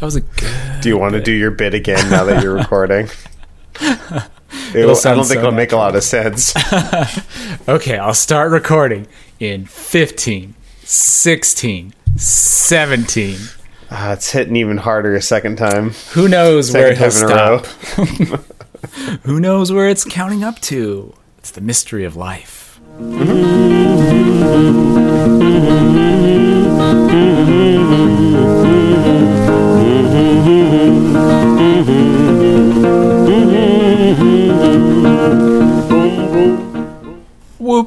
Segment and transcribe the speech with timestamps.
[0.00, 0.80] That was a good.
[0.80, 3.10] Do you want to do your bit again now that you're recording?
[4.74, 6.54] It'll I don't think so it'll make a lot of sense.
[7.68, 9.06] Okay, I'll start recording
[9.38, 13.36] in 15, 16, 17.
[13.90, 15.90] Ah, it's hitting even harder a second time.
[16.12, 18.32] Who knows where Second he'll time in a row.
[18.32, 19.20] stop?
[19.24, 21.14] Who knows where it's counting up to?
[21.38, 22.80] It's the mystery of life.
[28.00, 29.49] Whoop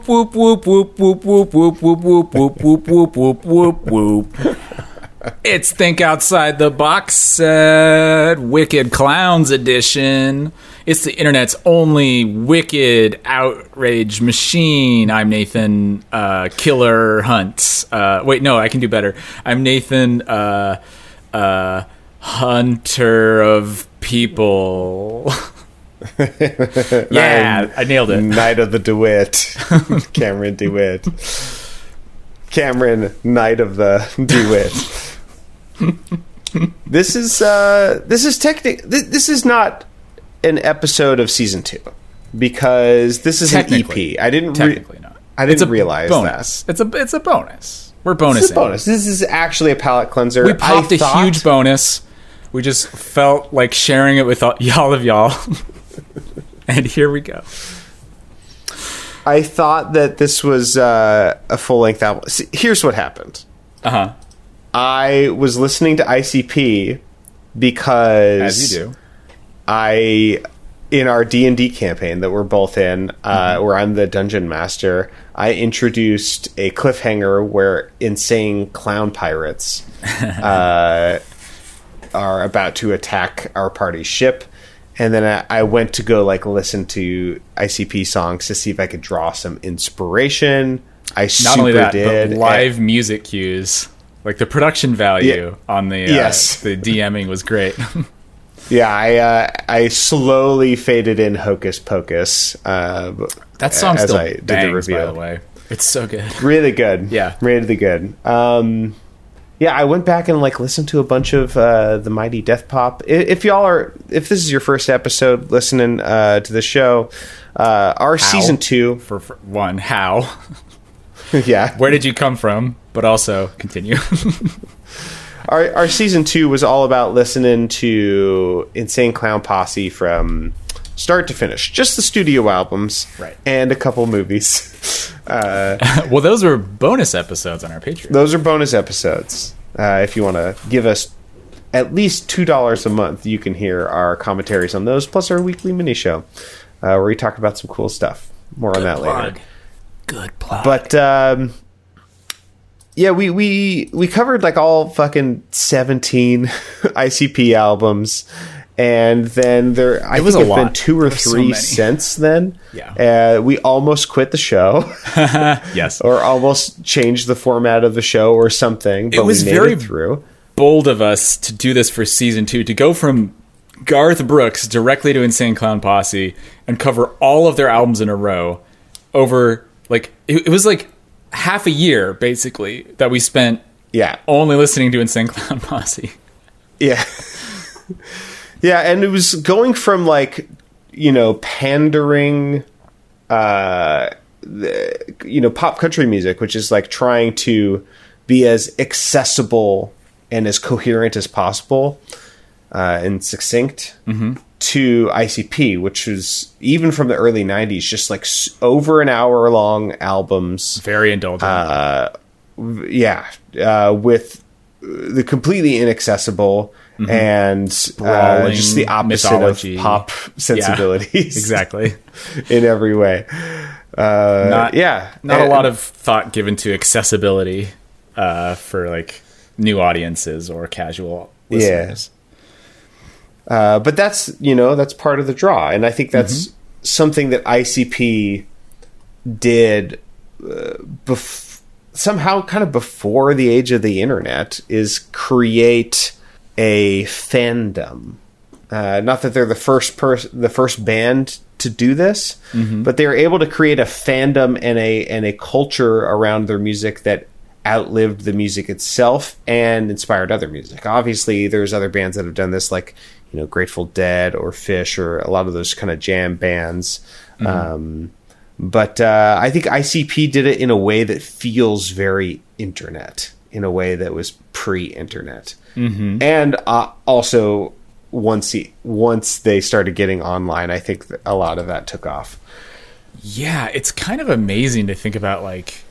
[0.03, 4.37] whoop whoop whoop whoop whoop whoop whoop whoop whoop whoop whoop whoop whoop.
[5.43, 10.53] It's Think Outside the Box set, Wicked Clowns edition.
[10.85, 15.11] It's the internet's only wicked outrage machine.
[15.11, 17.85] I'm Nathan uh, Killer Hunt.
[17.91, 19.15] Uh, wait, no, I can do better.
[19.45, 20.81] I'm Nathan uh,
[21.33, 21.83] uh,
[22.23, 25.29] Hunter of People.
[27.11, 28.21] yeah, I nailed it.
[28.21, 29.55] Knight of the DeWitt.
[30.13, 31.05] Cameron DeWitt.
[32.49, 34.71] Cameron, Knight of the DeWitt.
[36.85, 39.83] this is uh this is technic th- this is not
[40.43, 41.79] an episode of season 2
[42.37, 43.91] because this is an EP.
[44.21, 45.17] I didn't re- Technically not.
[45.37, 46.63] I didn't It's a realize bonus.
[46.69, 47.91] It's a it's a bonus.
[48.05, 48.33] We're bonusing.
[48.35, 48.85] This bonus.
[48.85, 50.45] This is actually a palate cleanser.
[50.45, 52.01] We I popped a thought- huge bonus.
[52.53, 55.33] We just felt like sharing it with all, y'all of y'all.
[56.67, 57.41] and here we go.
[59.25, 62.29] I thought that this was uh, a full length album.
[62.29, 63.43] See, here's what happened.
[63.83, 64.13] Uh huh.
[64.73, 66.99] I was listening to ICP
[67.57, 68.93] because As you do.
[69.67, 70.43] I
[70.91, 73.63] in our D and D campaign that we're both in, uh, Mm-hmm.
[73.65, 75.09] where I'm the dungeon master.
[75.33, 79.85] I introduced a cliffhanger where insane clown pirates
[80.21, 81.19] uh,
[82.13, 84.43] are about to attack our party's ship.
[84.99, 88.79] And then I, I went to go like listen to ICP songs to see if
[88.79, 90.81] I could draw some inspiration.
[91.15, 92.29] I Not only that, did.
[92.31, 93.89] but live music cues.
[94.23, 96.61] Like the production value on the uh, Yes.
[96.61, 97.75] the DMing was great.
[98.69, 102.55] Yeah, I uh, I slowly faded in Hocus Pocus.
[102.65, 103.11] Uh,
[103.59, 105.39] that song as still I did the bangs, by the way.
[105.69, 106.41] It's so good.
[106.41, 107.11] really good.
[107.11, 107.35] Yeah.
[107.41, 108.13] really good.
[108.25, 108.95] Um,
[109.59, 112.67] yeah, I went back and like listened to a bunch of uh, the Mighty Death
[112.67, 113.03] Pop.
[113.07, 117.09] If y'all are, if this is your first episode listening uh, to the show,
[117.55, 120.37] uh, our season two, For, for one, how?
[121.45, 122.75] yeah, Where did you come from?
[122.93, 123.95] But also continue.
[125.49, 130.53] our our season two was all about listening to Insane Clown Posse from
[130.95, 133.37] start to finish, just the studio albums, Right.
[133.45, 134.69] and a couple movies.
[135.25, 135.77] Uh,
[136.11, 138.09] well, those were bonus episodes on our Patreon.
[138.09, 139.55] those are bonus episodes.
[139.79, 141.15] Uh, if you want to give us
[141.73, 145.41] at least two dollars a month, you can hear our commentaries on those, plus our
[145.41, 146.19] weekly mini show,
[146.81, 148.29] uh, where we talk about some cool stuff.
[148.57, 149.35] More on that later.
[150.07, 150.65] Good plug.
[150.65, 151.53] But um,
[152.95, 156.45] yeah, we we we covered like all fucking seventeen
[156.81, 158.29] ICP albums,
[158.77, 162.15] and then there I was think a been two or There was so three since
[162.15, 162.57] then.
[162.73, 163.35] Yeah.
[163.37, 164.91] uh, we almost quit the show.
[165.75, 166.01] yes.
[166.01, 169.11] or almost changed the format of the show or something.
[169.11, 170.23] But was we made very- it through.
[170.55, 173.33] bold of us to do this for season two to go from
[173.85, 176.35] Garth Brooks directly to Insane Clown Posse
[176.67, 178.61] and cover all of their albums in a row
[179.13, 180.87] over like it, it was like
[181.31, 183.61] half a year basically that we spent
[183.91, 186.11] Yeah, only listening to Insane Clown Posse.
[186.79, 187.03] yeah,
[188.63, 188.79] yeah.
[188.79, 190.47] And it was going from like
[190.91, 192.63] you know pandering,
[193.29, 194.09] uh,
[194.41, 197.85] the, you know, pop country music, which is like trying to
[198.25, 199.93] be as accessible
[200.31, 201.99] and as coherent as possible
[202.71, 203.95] uh, and succinct.
[204.59, 209.49] To ICP, which was even from the early '90s, just like s- over an hour
[209.49, 210.77] long albums.
[210.77, 211.43] Very indulgent.
[212.87, 213.25] yeah,
[213.59, 214.41] uh, with
[214.81, 216.73] the completely inaccessible
[217.09, 217.67] and
[218.01, 219.75] uh, just the opposite mythology.
[219.75, 221.13] of pop sensibilities.
[221.37, 221.95] exactly.
[222.49, 223.25] in every way.
[223.97, 227.69] Uh, Not yeah, Not a lot of thought given to accessibility
[228.15, 229.21] uh, for like
[229.57, 232.09] new audiences or casual listeners.
[233.47, 236.55] Uh, but that's you know that's part of the draw, and I think that's Mm-hmm.
[236.83, 238.45] something that ICP
[239.39, 239.99] did
[240.43, 240.75] uh,
[241.05, 241.59] bef-
[241.93, 246.13] somehow, kind of before the age of the internet, is create
[246.57, 248.15] a fandom.
[248.69, 252.83] Uh, not that they're the first person, the first band to do this, Mm-hmm.
[252.83, 256.59] but they were able to create a fandom and a and a culture around their
[256.59, 257.27] music that
[257.65, 260.85] outlived the music itself and inspired other music.
[260.85, 262.95] Obviously, there's other bands that have done this, like
[263.31, 266.99] you know Grateful Dead or Phish or a lot of those kind of jam bands.
[267.39, 267.47] Mm-hmm.
[267.47, 268.11] Um,
[268.59, 273.63] but uh, I think ICP did it in a way that feels very internet, in
[273.63, 276.21] a way that was pre-internet, mm-hmm.
[276.21, 277.73] and uh, also
[278.11, 282.39] once he, once they started getting online, I think a lot of that took off.
[283.21, 285.83] Yeah, it's kind of amazing to think about like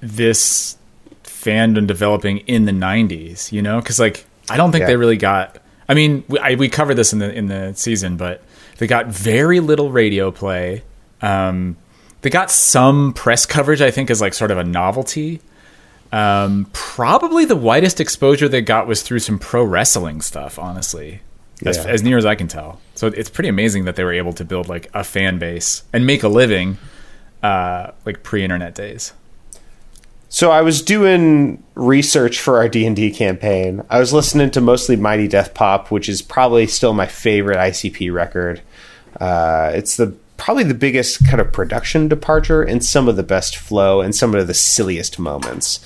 [0.00, 0.76] this
[1.22, 3.80] fandom developing in the 90s, you know?
[3.80, 4.88] Cuz like I don't think yeah.
[4.88, 5.58] they really got
[5.88, 8.42] I mean, we, I, we covered this in the in the season, but
[8.78, 10.82] they got very little radio play.
[11.20, 11.76] Um,
[12.22, 15.40] they got some press coverage, I think, as like sort of a novelty.
[16.12, 21.20] Um, probably the widest exposure they got was through some pro wrestling stuff, honestly,
[21.64, 21.84] as, yeah.
[21.84, 22.80] as near as I can tell.
[22.94, 26.06] So it's pretty amazing that they were able to build like a fan base and
[26.06, 26.78] make a living,
[27.42, 29.12] uh, like pre-internet days.
[30.34, 33.82] So I was doing research for our D and D campaign.
[33.88, 38.12] I was listening to mostly Mighty Death Pop, which is probably still my favorite ICP
[38.12, 38.60] record.
[39.20, 43.56] Uh, it's the probably the biggest kind of production departure and some of the best
[43.56, 45.84] flow and some of the silliest moments.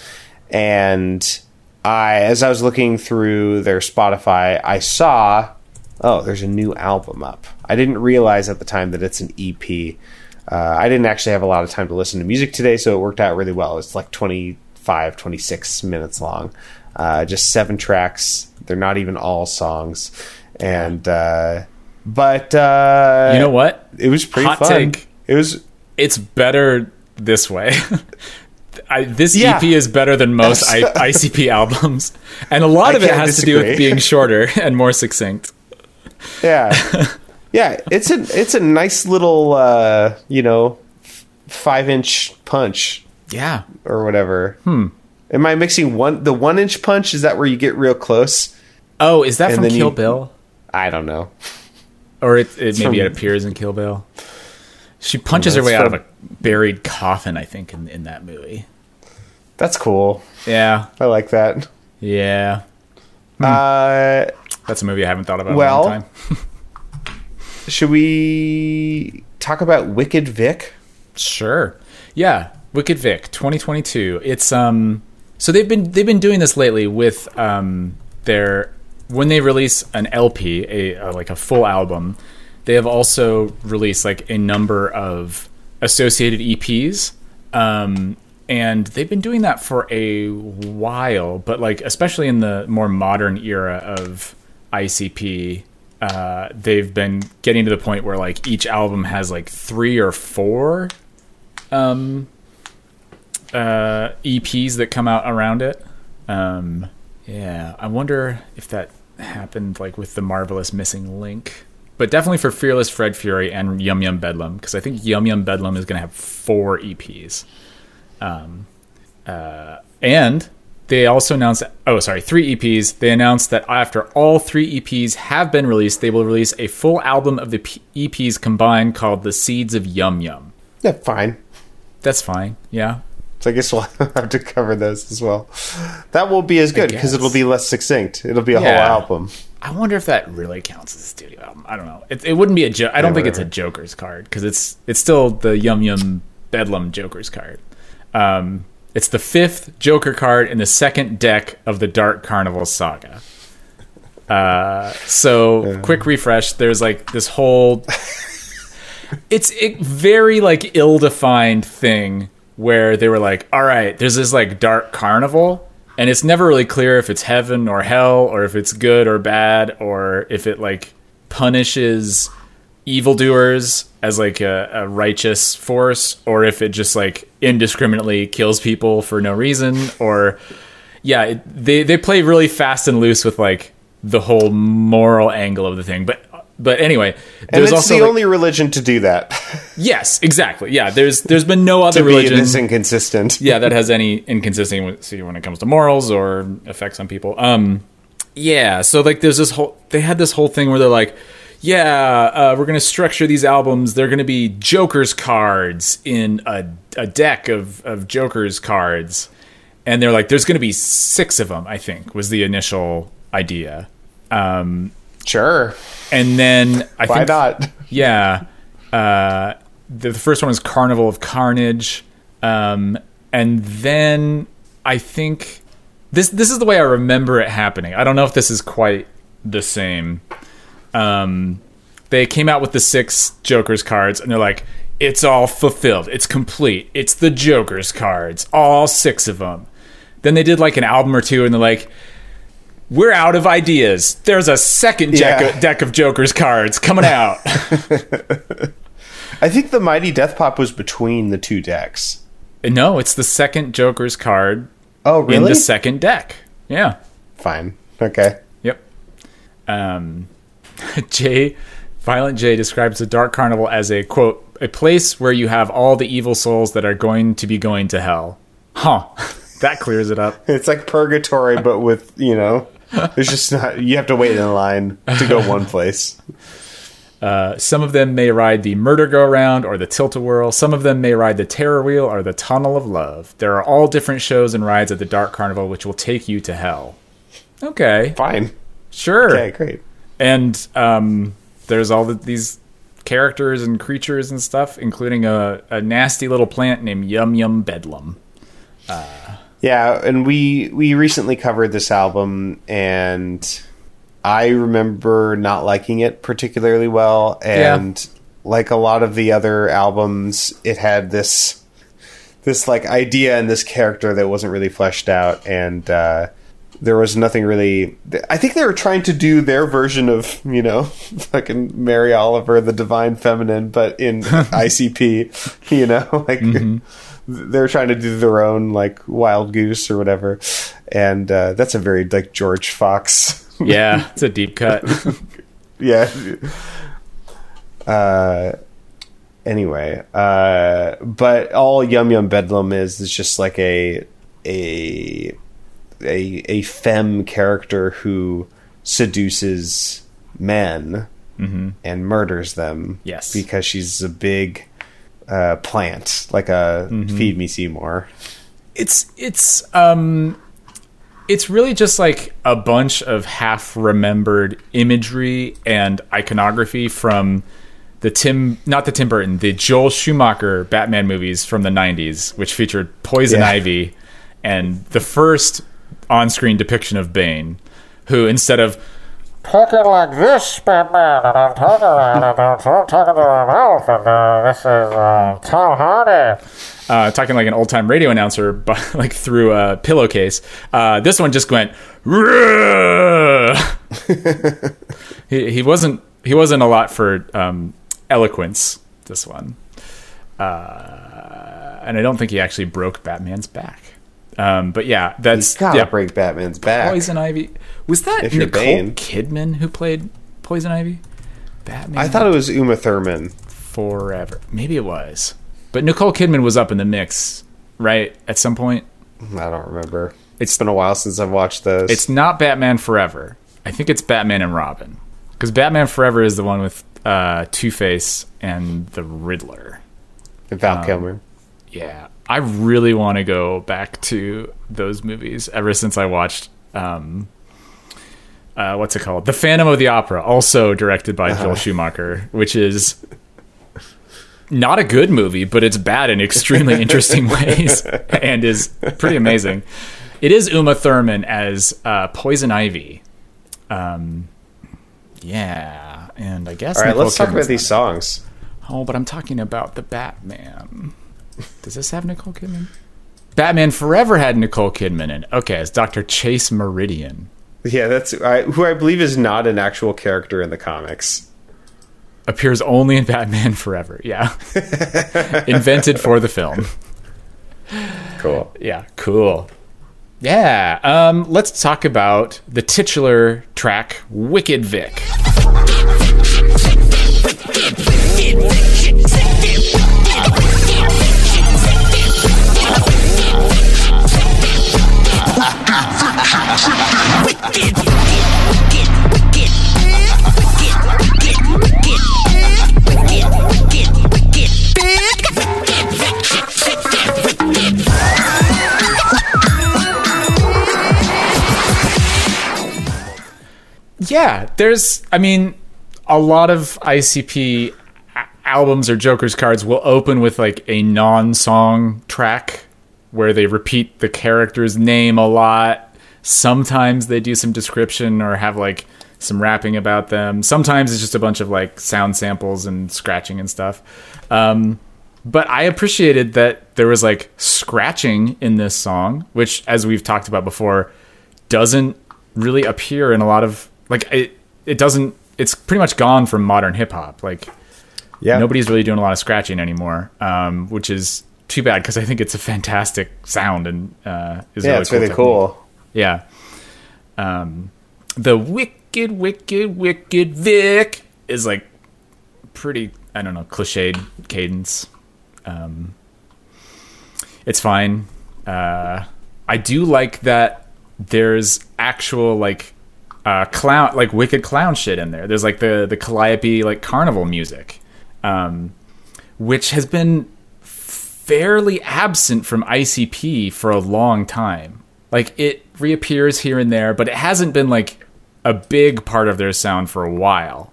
[0.50, 1.40] And
[1.84, 5.50] I, as I was looking through their Spotify, I saw,
[6.00, 7.46] oh, there's a new album up.
[7.64, 9.96] I didn't realize at the time that it's an EP.
[10.50, 12.96] Uh, I didn't actually have a lot of time to listen to music today, so
[12.96, 13.78] it worked out really well.
[13.78, 16.52] It's like 25, 26 minutes long.
[16.96, 18.50] Uh, just seven tracks.
[18.64, 20.10] They're not even all songs.
[20.58, 21.64] And, uh,
[22.14, 23.88] but, uh, you know what?
[23.98, 24.92] It was pretty Hot fun.
[24.92, 25.08] Take.
[25.26, 25.64] It was.
[25.96, 27.72] It's better this way.
[28.90, 29.56] I, this yeah.
[29.56, 32.12] EP is better than most I, ICP albums,
[32.50, 33.52] and a lot I of it has disagree.
[33.54, 35.52] to do with being shorter and more succinct.
[36.42, 36.72] Yeah,
[37.52, 40.78] yeah, it's a it's a nice little uh, you know
[41.48, 43.04] five inch punch.
[43.30, 44.58] Yeah, or whatever.
[44.64, 44.86] Hmm.
[45.30, 47.12] Am I mixing one the one inch punch?
[47.12, 48.56] Is that where you get real close?
[49.00, 50.32] Oh, is that from Kill you, Bill?
[50.72, 51.30] I don't know.
[52.20, 54.06] Or it, it maybe from, it appears in Kill Bill.
[54.98, 56.04] She punches her way from, out of a
[56.40, 58.66] buried coffin, I think, in in that movie.
[59.56, 60.22] That's cool.
[60.46, 61.68] Yeah, I like that.
[62.00, 62.62] Yeah.
[63.38, 63.44] Hmm.
[63.44, 64.26] Uh,
[64.66, 66.38] That's a movie I haven't thought about well, in a long time.
[67.68, 70.72] should we talk about Wicked Vic?
[71.14, 71.76] Sure.
[72.14, 74.20] Yeah, Wicked Vic 2022.
[74.24, 75.02] It's um
[75.38, 78.72] so they've been they've been doing this lately with um their
[79.08, 82.16] when they release an LP, a, like a full album,
[82.64, 85.48] they have also released like a number of
[85.80, 87.12] associated EPs.
[87.52, 88.16] Um
[88.48, 93.36] and they've been doing that for a while, but like especially in the more modern
[93.38, 94.34] era of
[94.72, 95.64] ICP,
[96.00, 100.12] uh, they've been getting to the point where like each album has like three or
[100.12, 100.88] four
[101.70, 102.28] um,
[103.52, 105.84] uh, EPs that come out around it.
[106.26, 106.88] Um,
[107.26, 111.66] yeah, I wonder if that happened like with the marvelous missing link,
[111.96, 115.44] but definitely for Fearless Fred Fury and Yum Yum Bedlam because I think Yum Yum
[115.44, 117.44] Bedlam is going to have four EPs.
[118.20, 118.66] Um,
[119.26, 120.48] uh, and
[120.88, 122.98] they also announced, oh, sorry, three EPs.
[122.98, 127.00] They announced that after all three EPs have been released, they will release a full
[127.02, 130.52] album of the P- EPs combined called The Seeds of Yum Yum.
[130.80, 131.36] Yeah, fine.
[132.00, 132.56] That's fine.
[132.70, 133.00] Yeah.
[133.40, 135.48] So I guess we'll have to cover those as well.
[136.12, 138.24] That won't be as good because it'll be less succinct.
[138.24, 138.88] It'll be a yeah.
[138.88, 139.30] whole album.
[139.60, 141.64] I wonder if that really counts as a studio album.
[141.66, 142.04] I don't know.
[142.08, 142.70] It, it wouldn't be a.
[142.70, 146.22] Jo- I don't think it's a Joker's card because it's it's still the Yum Yum
[146.50, 147.60] Bedlam Joker's card.
[148.14, 148.64] Um,
[148.94, 153.20] it's the fifth Joker card in the second deck of the Dark Carnival saga.
[154.28, 155.80] Uh, so yeah.
[155.80, 156.52] quick refresh.
[156.54, 157.84] There's like this whole.
[159.30, 164.60] it's a very like ill-defined thing where they were like, "All right, there's this like
[164.60, 165.64] Dark Carnival."
[165.96, 169.18] And it's never really clear if it's heaven or hell, or if it's good or
[169.18, 170.92] bad, or if it like
[171.30, 172.30] punishes
[172.88, 179.02] evildoers as like a, a, righteous force or if it just like indiscriminately kills people
[179.02, 180.38] for no reason or
[181.02, 185.66] yeah it, they they play really fast and loose with like the whole moral angle
[185.66, 186.24] of the thing but
[186.58, 187.14] but anyway
[187.48, 189.32] and it's also the like, only religion to do that
[189.76, 194.18] yes exactly yeah there's there's been no other religion is inconsistent yeah that has any
[194.18, 197.80] inconsistency when it comes to morals or effects on people um
[198.34, 201.16] yeah so like there's this whole they had this whole thing where they're like
[201.60, 203.94] yeah, uh, we're going to structure these albums.
[203.94, 209.28] They're going to be Joker's cards in a, a deck of, of Joker's cards.
[209.84, 213.10] And they're like, there's going to be six of them, I think, was the initial
[213.34, 213.88] idea.
[214.30, 214.92] Um,
[215.28, 215.74] sure.
[216.10, 217.28] And then I think Why think.
[217.28, 217.70] not?
[217.90, 218.44] Yeah.
[218.92, 219.54] Uh,
[219.88, 222.04] the, the, first one was Carnival of Carnage.
[222.42, 222.98] Um,
[223.32, 224.46] and then
[224.84, 225.62] I think
[226.12, 227.94] this this is the way I remember it happening.
[227.94, 229.06] I don't know if this is quite
[229.44, 230.20] the same.
[230.94, 231.60] Um,
[232.10, 234.64] they came out with the six Joker's cards, and they're like,
[234.98, 236.08] "It's all fulfilled.
[236.08, 236.90] It's complete.
[236.94, 239.66] It's the Joker's cards, all six of them."
[240.22, 241.88] Then they did like an album or two, and they're like,
[242.90, 244.14] "We're out of ideas.
[244.24, 245.60] There's a second deck, Yeah.
[245.60, 247.38] deck of Joker's cards coming out."
[249.40, 252.22] I think the Mighty Death Pop was between the two decks.
[252.64, 254.68] no, it's the second Joker's card
[255.04, 255.48] Oh, in really?
[255.50, 256.36] the second deck.
[256.68, 256.96] Yeah.
[257.36, 257.76] Fine.
[258.02, 258.38] Okay.
[258.62, 258.80] Yep.
[259.68, 260.26] Um,
[261.10, 261.56] Jay,
[262.00, 265.94] Violent J describes the Dark Carnival as a quote a place where you have all
[265.94, 268.38] the evil souls that are going to be going to hell.
[268.74, 269.06] Huh.
[269.60, 270.42] that clears it up.
[270.48, 272.66] It's like purgatory, but with you know,
[273.14, 273.80] there's just not.
[273.82, 276.20] You have to wait in line to go one place.
[277.20, 280.52] Uh, some of them may ride the Murder Go Round or the Tilt a Whirl.
[280.52, 283.34] Some of them may ride the Terror Wheel or the Tunnel of Love.
[283.38, 286.40] There are all different shows and rides at the Dark Carnival which will take you
[286.42, 286.94] to hell.
[287.60, 288.52] Okay, Fine.
[288.90, 289.30] sure.
[289.36, 289.82] Okay, great.
[290.20, 291.34] and um,
[291.66, 292.60] there's all the, these
[293.04, 298.16] characters and creatures and stuff, including a, a nasty little plant named Yum Yum Bedlam.
[299.60, 303.62] Yeah, and we we recently covered this album, and
[304.24, 308.08] I remember not liking it particularly well, and
[308.44, 311.64] like a lot of the other albums, it had this
[312.42, 316.28] this like idea and this character that wasn't really fleshed out, and uh,
[316.80, 317.96] there was nothing really.
[318.30, 322.60] I think they were trying to do their version of you know fucking Mary Oliver,
[322.60, 326.40] the Divine Feminine, but in ICP, you know, like
[327.28, 330.40] they're trying to do their own like Wild Goose or whatever,
[330.90, 333.44] and uh, that's a very like George Fox.
[333.60, 334.84] Yeah, it's a deep cut.
[335.80, 336.08] yeah.
[337.84, 338.52] Uh.
[339.44, 344.06] Anyway, uh, but all Yum Yum Bedlam is is just like a
[344.46, 345.32] a
[346.02, 348.46] a a femme character who
[348.84, 350.02] seduces
[350.38, 351.08] men
[351.82, 353.00] and murders them.
[353.02, 353.32] Yes.
[353.32, 354.66] because she's a big
[355.28, 358.08] uh, plant, like a feed me Seymour.
[358.74, 360.40] it's it's um
[361.28, 367.42] it's really just like a bunch of half remembered imagery and iconography from
[368.00, 372.54] the Tim not the Tim Burton, the Joel Schumacher Batman movies from the 90s which
[372.54, 373.48] featured Poison Yeah.
[373.48, 373.94] Ivy
[374.42, 375.60] and the first
[376.08, 377.58] on-screen depiction of Bane
[378.06, 378.82] who instead of
[379.50, 384.42] talking like this, Batman, and I'm talking like I'm talking to a mouth, and uh,
[384.44, 386.42] this is uh, Tom Hardy.
[386.88, 390.40] uh, talking like an old time radio announcer, but like through a pillowcase.
[390.72, 391.72] Uh, this one just went.
[395.28, 397.74] He, he wasn't he wasn't a lot for um,
[398.10, 398.78] eloquence.
[399.04, 399.56] This one,
[400.38, 403.94] uh, and I don't think he actually broke Batman's back.
[404.38, 405.84] Um, but yeah, that's Gotta yeah.
[405.84, 406.90] break Batman's back.
[406.90, 407.50] Poison Ivy.
[407.86, 408.94] Was that If Nicole Bane.
[408.94, 410.08] Kidman who played
[410.42, 411.00] Poison Ivy?
[411.64, 411.98] Batman.
[411.98, 413.30] I thought it was Uma Thurman.
[413.48, 414.40] forever.
[414.52, 415.34] Maybe it was,
[415.72, 417.44] but Nicole Kidman was up in the mix,
[417.78, 418.14] right?
[418.26, 418.84] At some point.
[419.20, 420.06] I don't remember.
[420.08, 421.90] It's- it's been a while since I've watched those.
[421.90, 423.36] It's not Batman Forever.
[423.66, 424.96] I think it's Batman and Robin.
[425.32, 429.80] Because Batman Forever is the one with uh, Two Face and the Riddler.
[430.50, 431.20] And Val Kilmer.
[431.70, 432.06] Yeah.
[432.28, 436.50] I really want to go back to those movies ever since I watched.
[436.74, 437.28] Um,
[438.56, 439.24] uh, what's it called?
[439.24, 442.96] The Phantom of the Opera, also directed by Joel Schumacher, which is
[444.50, 448.68] not a good movie, but it's bad in extremely interesting ways and is
[448.98, 449.62] pretty amazing.
[450.20, 453.02] It is Uma Thurman as uh, Poison Ivy.
[453.70, 454.28] Um,
[455.22, 456.76] yeah, and I guess.
[456.76, 457.66] All right, Nicole let's talk about these it.
[457.66, 458.26] songs.
[458.68, 460.94] Oh, but I'm talking about the Batman.
[461.62, 462.66] Does this have Nicole Kidman?
[463.34, 465.22] Batman Forever had Nicole Kidman in.
[465.24, 465.32] it.
[465.32, 466.02] Okay, it's Dr.
[466.02, 467.30] Chase Meridian.
[467.64, 471.30] Yeah, that's I, who I believe is not an actual character in the comics.
[472.26, 474.00] Appears only in Batman Forever.
[474.04, 474.34] Yeah.
[475.46, 476.66] Invented for the film.
[478.18, 478.52] Cool.
[478.60, 479.48] Yeah, cool.
[480.20, 485.00] Yeah, um, let's talk about the titular track, Wicked Vic.
[514.00, 515.54] Yeah, there's, I mean,
[516.06, 517.74] a lot of ICP
[518.44, 522.64] albums or Joker's cards will open with like a non song track
[523.10, 525.94] where they repeat the character's name a lot.
[526.22, 528.86] Sometimes they do some description or have like
[529.18, 530.42] some rapping about them.
[530.42, 533.82] Sometimes it's just a bunch of like sound samples and scratching and stuff.
[534.30, 534.78] Um,
[535.24, 540.28] but I appreciated that there was like scratching in this song, which, as we've talked
[540.28, 540.92] about before,
[541.48, 541.96] doesn't
[542.34, 544.38] really appear in a lot of like it.
[544.66, 545.14] It doesn't.
[545.38, 547.22] It's pretty much gone from modern hip hop.
[547.22, 547.48] Like
[548.20, 548.38] Yeah.
[548.38, 552.04] nobody's really doing a lot of scratching anymore, um, which is too bad because I
[552.04, 555.16] think it's a fantastic sound and uh, is Yeah, really it's really technique.
[555.16, 555.66] cool.
[555.92, 556.22] Yeah.
[557.16, 557.70] Um,
[558.16, 561.66] the wicked, wicked, wicked Vic is like
[562.54, 564.86] pretty, I don't know, cliched cadence.
[565.46, 565.94] Um,
[567.46, 568.06] it's fine.
[568.46, 569.04] Uh,
[569.48, 570.66] I do like that
[570.98, 572.74] there's actual like
[573.24, 575.26] uh, clown, like wicked clown shit in there.
[575.26, 577.80] There's like the the Calliope like carnival music,
[578.22, 578.72] um,
[579.38, 580.28] which has been
[581.28, 584.82] fairly absent from ICP for a long time.
[585.12, 588.06] Like it reappears here and there, but it hasn't been like
[588.46, 590.72] a big part of their sound for a while.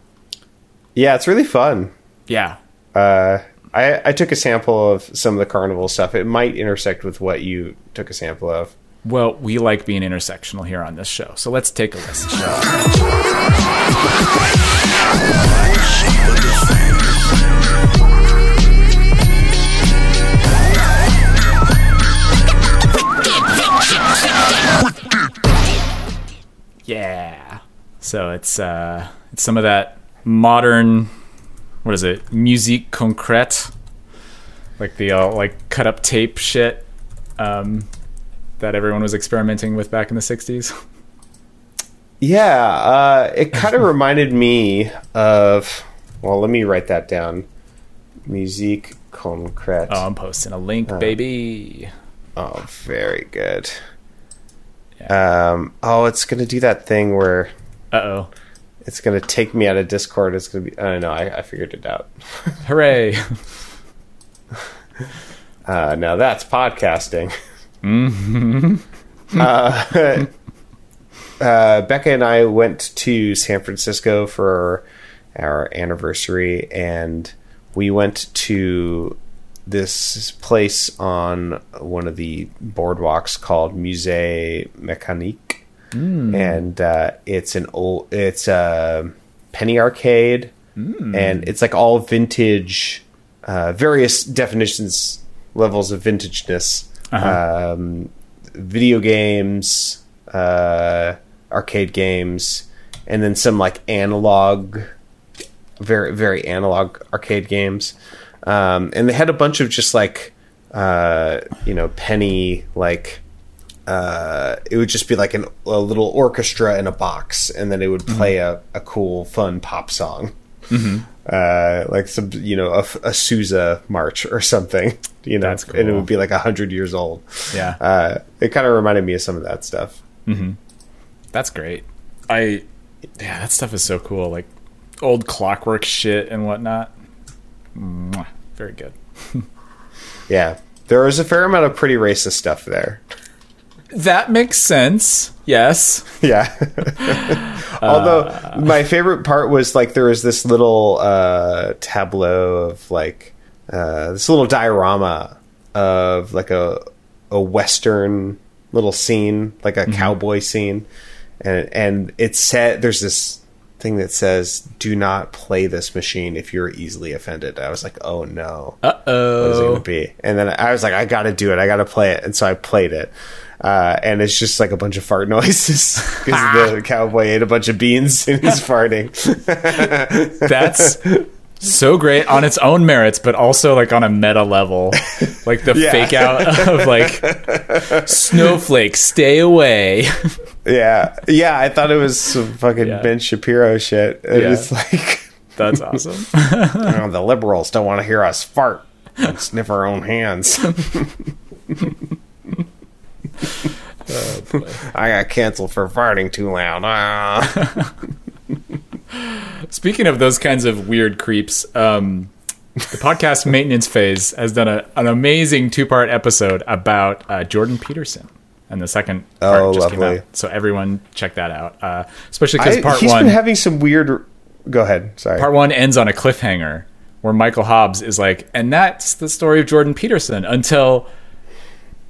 [0.94, 1.92] Yeah, it's really fun.
[2.28, 2.56] Yeah.
[2.96, 3.40] Uh,
[3.74, 6.16] I, I took a sample of some of the carnival stuff.
[6.16, 8.78] It might intersect with what you took a sample of.
[9.04, 11.34] Well, we like being intersectional here on this show.
[11.36, 12.30] So let's take a listen.
[28.16, 31.10] So it's uh it's some of that modern
[31.84, 32.32] what is it?
[32.32, 33.76] Musique concrète.
[34.80, 36.86] Like the uh, like cut up tape shit
[37.38, 37.90] um
[38.60, 40.86] that everyone was experimenting with back in the 60s.
[42.22, 45.84] Yeah, uh, it kind of reminded me of.
[46.22, 47.46] Well, let me write that down.
[48.26, 49.90] Musique concrète.
[49.92, 51.90] Oh, I'm posting a link, baby.
[52.38, 53.70] Oh, very good.
[55.10, 57.50] Um, oh, it's gonna do that thing where
[57.92, 58.30] Uh-oh.
[58.82, 60.36] it's gonna take me out of Discord.
[60.36, 60.78] It's gonna be.
[60.78, 61.12] I don't know.
[61.12, 62.10] I, I figured it out.
[62.68, 63.16] Hooray.
[65.68, 67.34] Uh, now that's podcasting.
[69.36, 70.26] uh,
[71.42, 74.86] uh, Becca and I went to San Francisco for
[75.36, 77.34] our anniversary, and
[77.74, 79.18] we went to
[79.68, 85.45] this place on one of the boardwalks called Musée Mécanique,
[86.36, 89.12] and uh, it's an old, it's a
[89.52, 90.52] penny arcade,
[91.16, 93.04] and it's like all vintage,
[93.46, 98.10] uh, various definitions, levels of vintageness, um,
[98.54, 100.04] video games,
[100.34, 101.16] uh,
[101.52, 102.68] arcade games,
[103.08, 104.80] and then some like analog
[105.80, 107.94] very very analog arcade games.
[108.44, 110.34] Um, and they had a bunch of just like
[110.72, 113.20] uh, you know penny like
[113.88, 117.82] uh, it would just be like an, a little orchestra in a box and then
[117.82, 120.32] it would play a, a cool fun pop song
[121.30, 125.90] uh, like some you know a, a Sousa march or something you know That's and
[125.90, 127.22] it would be like a hundred years old
[127.54, 127.76] Yeah.
[127.80, 130.02] uh, it kind of reminded me of some of that stuff
[131.32, 131.84] That's great.
[132.30, 132.64] I
[133.20, 134.30] yeah, that stuff is so cool.
[134.32, 134.46] Like
[135.04, 136.92] old clockwork shit and whatnot.
[137.78, 138.26] Mwah.
[138.56, 138.94] Very good.
[140.30, 143.02] yeah there was a fair amount of pretty racist stuff there
[143.96, 145.32] That makes sense.
[145.46, 146.04] Yes.
[146.22, 146.52] Yeah.
[147.84, 153.36] Although my favorite part was like there was this little uh, tableau of like
[153.72, 155.38] uh, this little diorama
[155.76, 156.84] of like a
[157.30, 158.40] a western
[158.72, 160.88] little scene, like a cowboy scene,
[161.42, 163.42] and and it said there's this
[163.78, 167.60] thing that says do not play this machine if you're easily offended.
[167.60, 169.76] I was like, oh no Uh what is it going oh.
[169.76, 170.14] to be?
[170.24, 171.60] And then I was like, I got to do it.
[171.60, 172.24] I got to play it.
[172.24, 173.12] And so I played it.
[173.66, 177.48] Uh, and it's just like a bunch of fart noises because the cowboy ate a
[177.48, 179.10] bunch of beans and he's farting.
[180.48, 180.98] That's
[181.60, 184.92] so great on its own merits, but also like on a meta level.
[185.48, 185.92] Like the Yeah.
[185.92, 190.06] fake out of like snowflake, stay away.
[190.66, 191.16] yeah.
[191.28, 191.58] Yeah.
[191.58, 193.02] I thought it was some fucking Yeah.
[193.02, 194.24] Ben Shapiro shit.
[194.24, 194.52] And Yeah.
[194.54, 195.22] It's like,
[195.56, 196.24] That's awesome.
[196.36, 198.86] oh, the liberals don't want to hear us fart
[199.18, 200.60] and sniff our own hands.
[204.96, 206.84] I got canceled for farting too loud.
[206.86, 207.96] Ah.
[209.70, 212.30] Speaking of those kinds of weird creeps, um,
[212.76, 217.78] the podcast maintenance phase has done a, an amazing two part episode about uh, Jordan
[217.78, 218.30] Peterson.
[218.70, 220.20] And the second part Oh, just came lovely.
[220.20, 220.36] out.
[220.36, 221.82] So everyone check that out.
[221.84, 224.26] Uh, especially because part he's one been having some weird.
[224.70, 225.20] Go ahead.
[225.20, 225.40] Sorry.
[225.40, 226.86] part one ends on a cliffhanger
[227.22, 231.08] where Michael Hobbs is like, and that's the story of Jordan Peterson until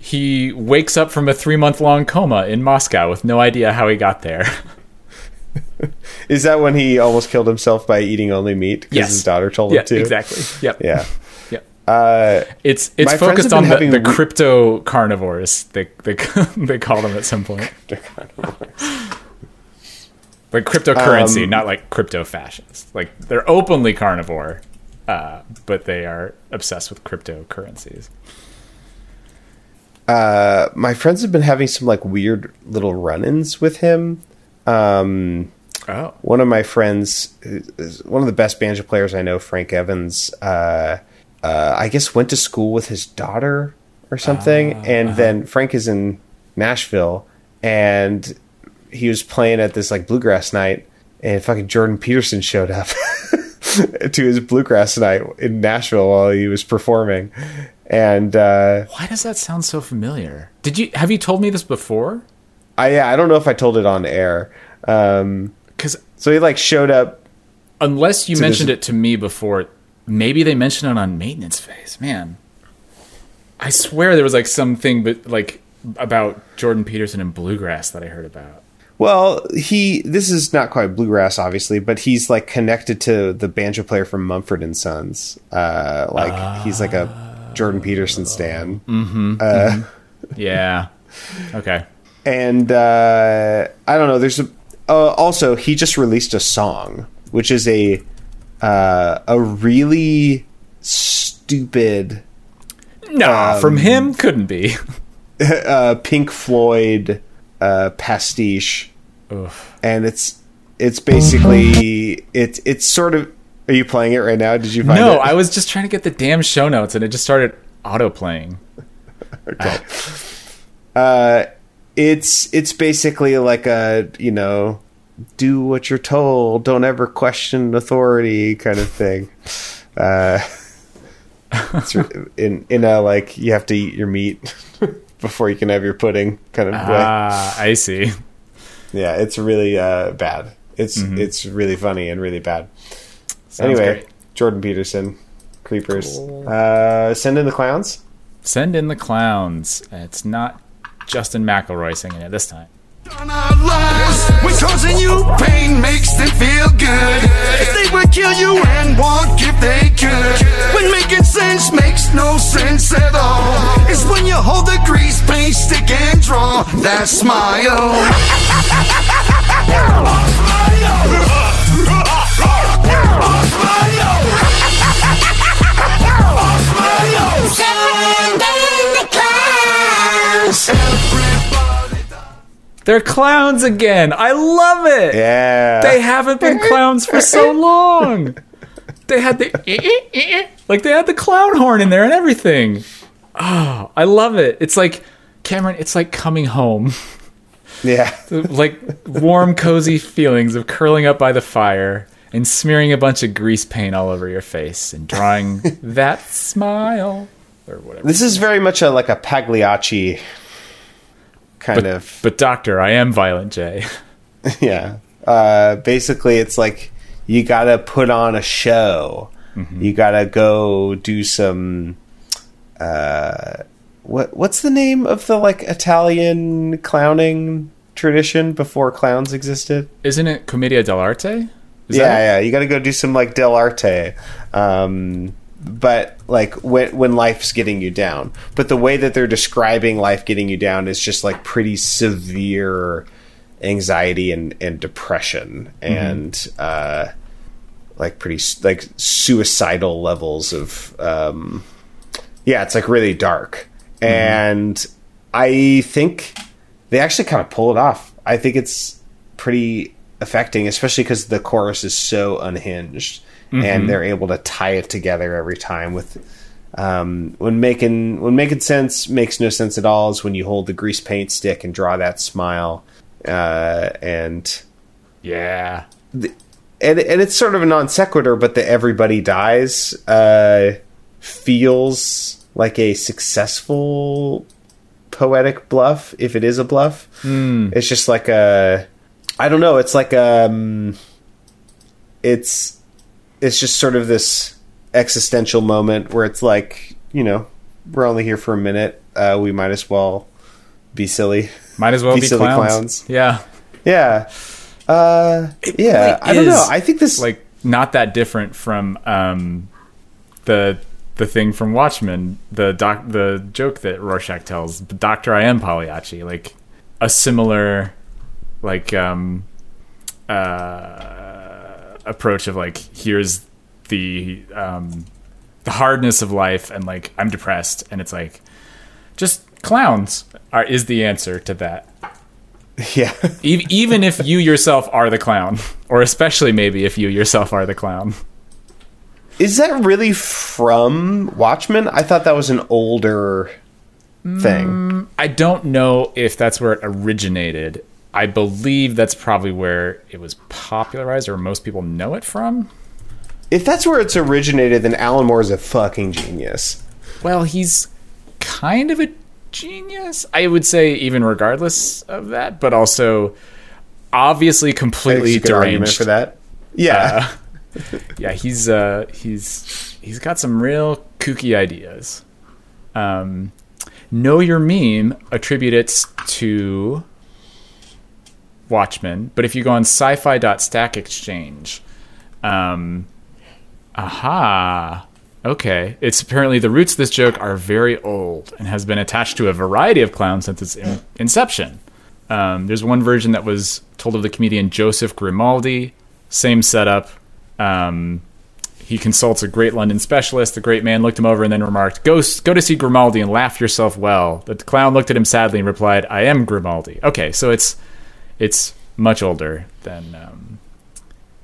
[0.05, 3.87] he wakes up from a three month long coma in Moscow with no idea how
[3.87, 4.45] he got there.
[6.29, 9.09] Is that when he almost killed himself by eating only meat because Yes.
[9.09, 9.99] his daughter told yeah, him to?
[9.99, 10.43] exactly.
[10.61, 10.81] Yep.
[10.81, 11.05] Yeah.
[11.49, 11.65] Yep.
[11.87, 15.63] Uh, It's it's focused on the, the crypto carnivores.
[15.73, 16.13] They they
[16.57, 17.71] they call them at some point.
[20.51, 22.93] Like cryptocurrency, Um, not like crypto fascists.
[22.95, 24.61] Like they're openly carnivore,
[25.05, 28.07] uh, but they are obsessed with cryptocurrencies.
[30.07, 34.21] Uh, my friends have been having some like weird little run-ins with him.
[34.65, 35.51] Um,
[35.87, 39.71] Oh, one of my friends, is one of the best banjo players I know, Frank
[39.71, 40.33] Evans.
[40.41, 40.97] Uh,
[41.43, 43.75] uh, I guess went to school with his daughter
[44.09, 46.19] or something, and then Frank is in
[46.55, 47.27] Nashville,
[47.61, 48.35] and
[48.91, 50.87] he was playing at this like bluegrass night,
[51.21, 52.87] and fucking Jordan Peterson showed up
[54.11, 57.31] to his bluegrass night in Nashville while he was performing,
[57.87, 60.49] and uh, why does that sound so familiar?
[60.61, 62.23] Did you have you told me this before?
[62.77, 64.51] I yeah, I don't know if I told it on air.
[64.87, 67.21] Um, Because so he like showed up
[67.81, 69.67] unless you mentioned this- it to me before,
[70.07, 71.97] maybe they mentioned it on maintenance phase.
[72.01, 72.37] Man,
[73.59, 75.61] I swear there was like something, but like
[75.97, 78.63] about Jordan Peterson and bluegrass that I heard about.
[78.97, 83.83] Well, he this is not quite bluegrass, obviously, but he's like connected to the banjo
[83.83, 85.37] player from Mumford and Sons.
[85.51, 88.81] Uh, like he's like a Jordan Peterson stan,
[90.35, 90.87] Yeah.
[91.53, 91.85] Okay.
[92.25, 94.19] and uh, I don't know.
[94.19, 94.47] There's a
[94.87, 98.01] uh, also he just released a song, which is a
[98.61, 100.45] uh, a really
[100.81, 102.23] stupid
[103.11, 104.75] Nah, from him couldn't be.
[105.39, 107.21] uh, Pink Floyd
[107.61, 108.91] uh, pastiche,
[109.31, 109.77] Oof.
[109.83, 110.41] and it's
[110.79, 113.31] it's basically it's it's sort of.
[113.67, 114.57] Are you playing it right now?
[114.57, 115.19] Did you find No, it?
[115.19, 118.09] I was just trying to get the damn show notes, and it just started auto
[118.09, 118.59] playing.
[119.47, 119.77] okay.
[120.95, 121.45] Uh,
[121.95, 124.79] it's it's basically like a you know,
[125.37, 129.29] do what you're told, don't ever question authority kind of thing.
[129.97, 130.39] Uh,
[131.73, 131.95] it's
[132.37, 134.53] in in a like you have to eat your meat
[135.19, 136.97] before you can have your pudding kind of way.
[136.99, 138.11] Ah, I see.
[138.93, 140.51] Yeah, it's really uh, bad.
[140.77, 142.67] It's it's really funny and really bad.
[143.55, 144.07] Sounds anyway, great.
[144.33, 145.17] Jordan Peterson,
[145.63, 146.19] Creepers.
[146.19, 148.03] Uh, send in the clowns.
[148.41, 149.81] Send in the clowns.
[149.93, 150.61] It's not
[151.07, 152.67] Justin McElroy singing it this time.
[153.17, 154.29] on our lives.
[154.43, 157.21] When causing you pain makes them feel good.
[157.63, 160.35] If they would kill you and walk if they could.
[160.75, 163.55] When making sense makes no sense at all.
[163.87, 167.95] It's when you hold the grease paint stick and draw that smile.
[182.85, 184.13] They're clowns again.
[184.13, 185.15] I love it.
[185.15, 188.37] Yeah, They haven't been clowns for so long.
[189.07, 192.13] They had the eh, eh, eh, like they had the clown horn in there and
[192.13, 192.83] everything.
[193.35, 194.57] Oh, I love it.
[194.61, 195.03] It's like
[195.43, 195.75] Cameron.
[195.79, 196.91] It's like coming home.
[197.83, 198.15] yeah.
[198.31, 203.33] like warm, cozy feelings of curling up by the fire and smearing a bunch of
[203.33, 207.27] grease paint all over your face and drawing that smile
[207.67, 208.07] or whatever.
[208.07, 210.19] This is very much a like a Pagliacci
[211.65, 213.83] kind But, of but doctor, I am Violent J.
[214.61, 214.97] yeah.
[215.25, 216.91] Uh, basically, it's like
[217.25, 219.29] you got to put on a show.
[219.79, 221.95] You got to go do some.
[222.77, 223.63] Uh,
[224.03, 229.87] what what's the name of the like Italian clowning tradition before clowns existed?
[230.03, 231.49] Isn't it Commedia dell'arte?
[231.87, 232.39] Is yeah, yeah.
[232.39, 234.13] You got to go do some like dell'arte.
[234.53, 235.33] Um,
[235.65, 238.31] but like when when life's getting you down.
[238.55, 243.05] But the way that they're describing life getting you down is just like pretty severe
[243.61, 247.07] anxiety and and depression and uh,
[247.97, 251.63] like pretty like suicidal levels of um,
[252.45, 253.67] yeah, it's like really dark.
[254.01, 254.85] And
[255.33, 256.35] I think
[256.89, 258.13] they actually kind of pull it off.
[258.25, 259.01] I think it's
[259.37, 264.89] pretty affecting, especially because the chorus is so unhinged, and they're able to tie it
[264.89, 266.17] together every time with.
[266.77, 270.67] Um, when making when making sense makes no sense at all is when you hold
[270.67, 272.83] the grease paint stick and draw that smile,
[273.25, 274.61] uh, and
[275.21, 275.85] Yeah.
[276.13, 276.33] and
[276.81, 280.73] and it's sort of a non sequitur, but the everybody dies uh,
[281.21, 284.45] feels like a successful
[285.11, 287.07] poetic bluff, if it is a bluff.
[287.23, 288.85] It's just like a,
[289.39, 289.77] I don't know.
[289.77, 290.97] It's like um,
[292.21, 292.79] it's
[293.45, 294.55] it's just sort of this
[294.93, 297.47] existential moment where it's like you know
[297.91, 299.01] we're only here for a minute.
[299.15, 300.27] uh, we might as well
[300.93, 301.49] be silly.
[301.77, 303.03] Might as well Be be, silly clowns.
[303.03, 303.05] clowns.
[303.09, 303.39] Yeah,
[303.83, 304.29] Yeah.
[304.87, 306.15] Uh, yeah.
[306.15, 306.65] really I don't know.
[306.69, 309.67] I think this like not that different from um,
[310.45, 310.77] the
[311.15, 316.23] the thing from Watchmen, the doc, the joke that Rorschach tells, Doctor I am Pagliacci,
[316.23, 316.53] like
[317.01, 317.93] a similar
[318.61, 319.43] like um,
[320.27, 321.24] uh,
[322.05, 323.45] approach of like here's
[323.89, 325.05] the um,
[325.63, 328.41] the hardness of life and like I'm depressed and it's like
[329.17, 331.89] just clowns are is the answer to that.
[332.95, 333.13] yeah.
[333.41, 335.57] E- even if you yourself are the clown,
[335.89, 338.13] or especially maybe if you yourself are the clown.
[339.39, 341.89] Is that really from Watchmen?
[341.89, 343.51] I thought that was an older
[344.23, 345.07] thing.
[345.19, 347.83] I don't know if that's where it originated.
[348.15, 352.69] I believe that's probably where it was popularized, or most people know it from.
[353.51, 356.81] If that's where it's originated, then Alan Moore is a fucking genius.
[357.21, 357.89] Well, he's
[358.39, 359.09] kind of a
[359.51, 363.35] genius, I would say, even regardless of that, but also
[364.13, 365.97] obviously completely a good argument deranged.
[365.97, 366.37] for that.
[366.73, 367.35] Yeah.
[368.17, 372.23] yeah, he's uh, he's he's got some real kooky ideas.
[372.95, 373.51] Um,
[374.09, 377.03] know your meme attribute it to
[378.69, 381.81] Watchmen, but if you go on sci-fi.stack exchange,
[382.43, 383.05] um,
[383.95, 385.07] aha,
[385.43, 389.37] okay, it's apparently the roots of this joke are very old and has been attached
[389.37, 391.79] to a variety of clowns since its in- inception.
[392.29, 395.93] Um, there's one version that was told of the comedian Joseph Grimaldi.
[396.29, 397.09] Same setup.
[397.59, 398.21] Um,
[398.83, 400.55] he consults a great London specialist.
[400.55, 403.31] The great man looked him over and then remarked, "Go, go to see Grimaldi and
[403.31, 407.31] laugh yourself well." The clown looked at him sadly and replied, "I am Grimaldi." Okay,
[407.31, 407.77] so it's
[408.39, 410.15] it's much older than.
[410.15, 410.59] Um,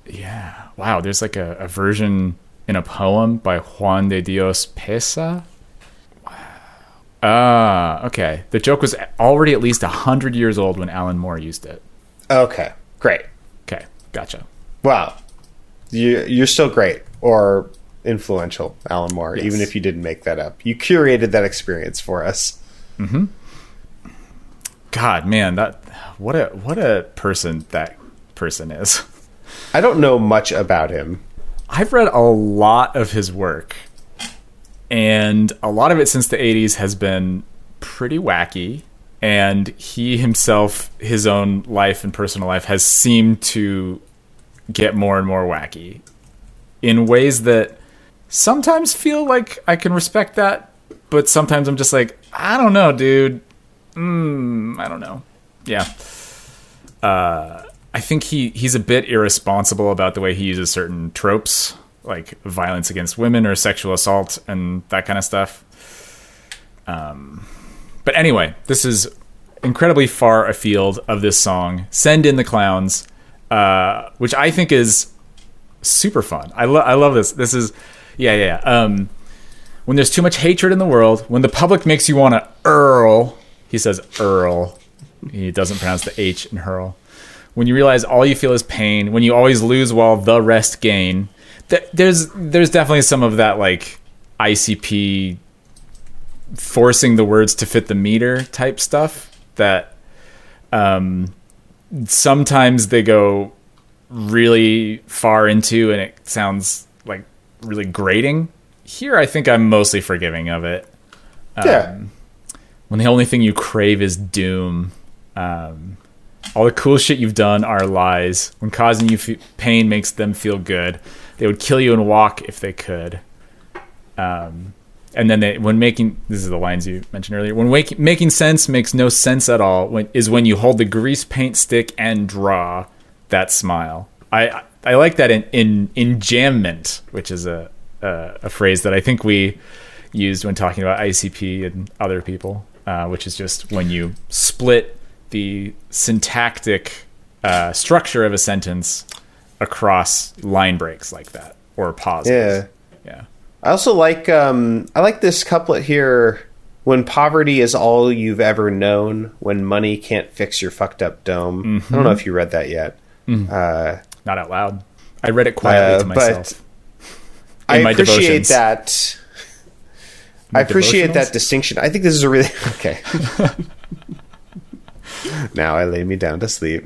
[0.05, 0.99] yeah, wow.
[1.01, 2.35] There's like a, a version
[2.67, 5.43] in a poem by Juan de Dios Peza.
[7.23, 8.43] Ah, okay.
[8.49, 11.81] The joke was already at least 100 years old when Alan Moore used it.
[12.29, 12.73] okay.
[12.99, 13.21] Great.
[13.63, 14.45] Okay, gotcha.
[14.83, 15.15] Wow.
[15.91, 17.69] You, you're still great or
[18.03, 19.45] influential, Alan Moore, Yes.
[19.45, 20.63] even if you didn't make that up.
[20.65, 22.59] You curated that experience for us.
[24.91, 25.83] God, man, that
[26.17, 27.97] what a what a person that
[28.35, 29.03] person is.
[29.73, 31.23] I don't know much about him.
[31.69, 33.75] I've read a lot of his work,
[34.89, 37.43] and a lot of it since the 80s has been
[37.79, 38.83] pretty wacky.
[39.23, 44.01] And he himself, his own life and personal life, has seemed to
[44.71, 46.01] get more and more wacky
[46.81, 47.77] in ways that
[48.29, 50.71] sometimes feel like I can respect that,
[51.09, 53.41] but sometimes I'm just like, I don't know, dude.
[53.95, 55.21] Mm, I don't know.
[55.65, 55.87] Yeah.
[57.03, 61.75] Uh, I think he he's a bit irresponsible about the way he uses certain tropes,
[62.03, 65.65] like violence against women or sexual assault and that kind of stuff.
[66.87, 67.45] Um,
[68.05, 69.07] but anyway, this is
[69.63, 71.85] incredibly far afield of this song.
[71.91, 73.07] Send in the clowns,
[73.49, 75.11] uh, which I think is
[75.81, 76.51] super fun.
[76.55, 77.33] I love I love this.
[77.33, 77.73] This is
[78.17, 78.61] yeah yeah.
[78.63, 78.83] yeah.
[78.83, 79.09] Um,
[79.85, 82.47] when there's too much hatred in the world, when the public makes you want to
[82.63, 83.37] Earl,
[83.71, 84.77] he says Earl.
[85.31, 86.97] He doesn't pronounce the H in hurl.
[87.53, 90.81] When you realize all you feel is pain, when you always lose while the rest
[90.81, 91.29] gain,
[91.69, 93.99] th- there's there's definitely some of that like
[94.39, 95.37] ICP
[96.55, 99.95] forcing the words to fit the meter type stuff that
[100.73, 101.33] um,
[102.05, 103.53] sometimes they go
[104.09, 107.23] really far into and it sounds like
[107.61, 108.49] really grating.
[108.83, 110.87] Here, I think I'm mostly forgiving of it.
[111.57, 111.99] yeah.
[112.91, 114.91] When the only thing you crave is doom.
[115.37, 115.95] Um,
[116.53, 118.51] all the cool shit you've done are lies.
[118.59, 120.99] When causing you pain makes them feel good,
[121.37, 123.21] they would kill you and walk if they could.
[124.17, 124.73] Um,
[125.15, 127.55] and then they, when making this is the lines you mentioned earlier.
[127.55, 129.87] When wake, making sense makes no sense at all.
[129.87, 132.87] When is when you hold the grease paint stick and draw
[133.29, 134.09] that smile.
[134.33, 138.99] I I like that in in enjambment, which is a a, a phrase that I
[138.99, 139.57] think we
[140.11, 144.97] used when talking about ICP and other people, uh, which is just when you split
[145.31, 147.05] the syntactic
[147.43, 149.05] uh, structure of a sentence
[149.59, 152.31] across line breaks like that or pauses.
[152.31, 152.65] Yeah.
[153.05, 153.25] Yeah.
[153.63, 156.47] I also like um I like this couplet here
[156.83, 161.83] when poverty is all you've ever known, when money can't fix your fucked up dome.
[161.89, 162.97] I don't know if you read that yet.
[163.27, 164.83] Uh, Not out loud.
[165.23, 166.61] I read it quietly Uh, to but myself.
[167.69, 168.47] I appreciate devotions.
[168.49, 169.20] that.
[170.53, 171.77] I appreciate that distinction.
[171.77, 172.99] I think this is a really okay.
[175.53, 176.83] now I lay me down to sleep.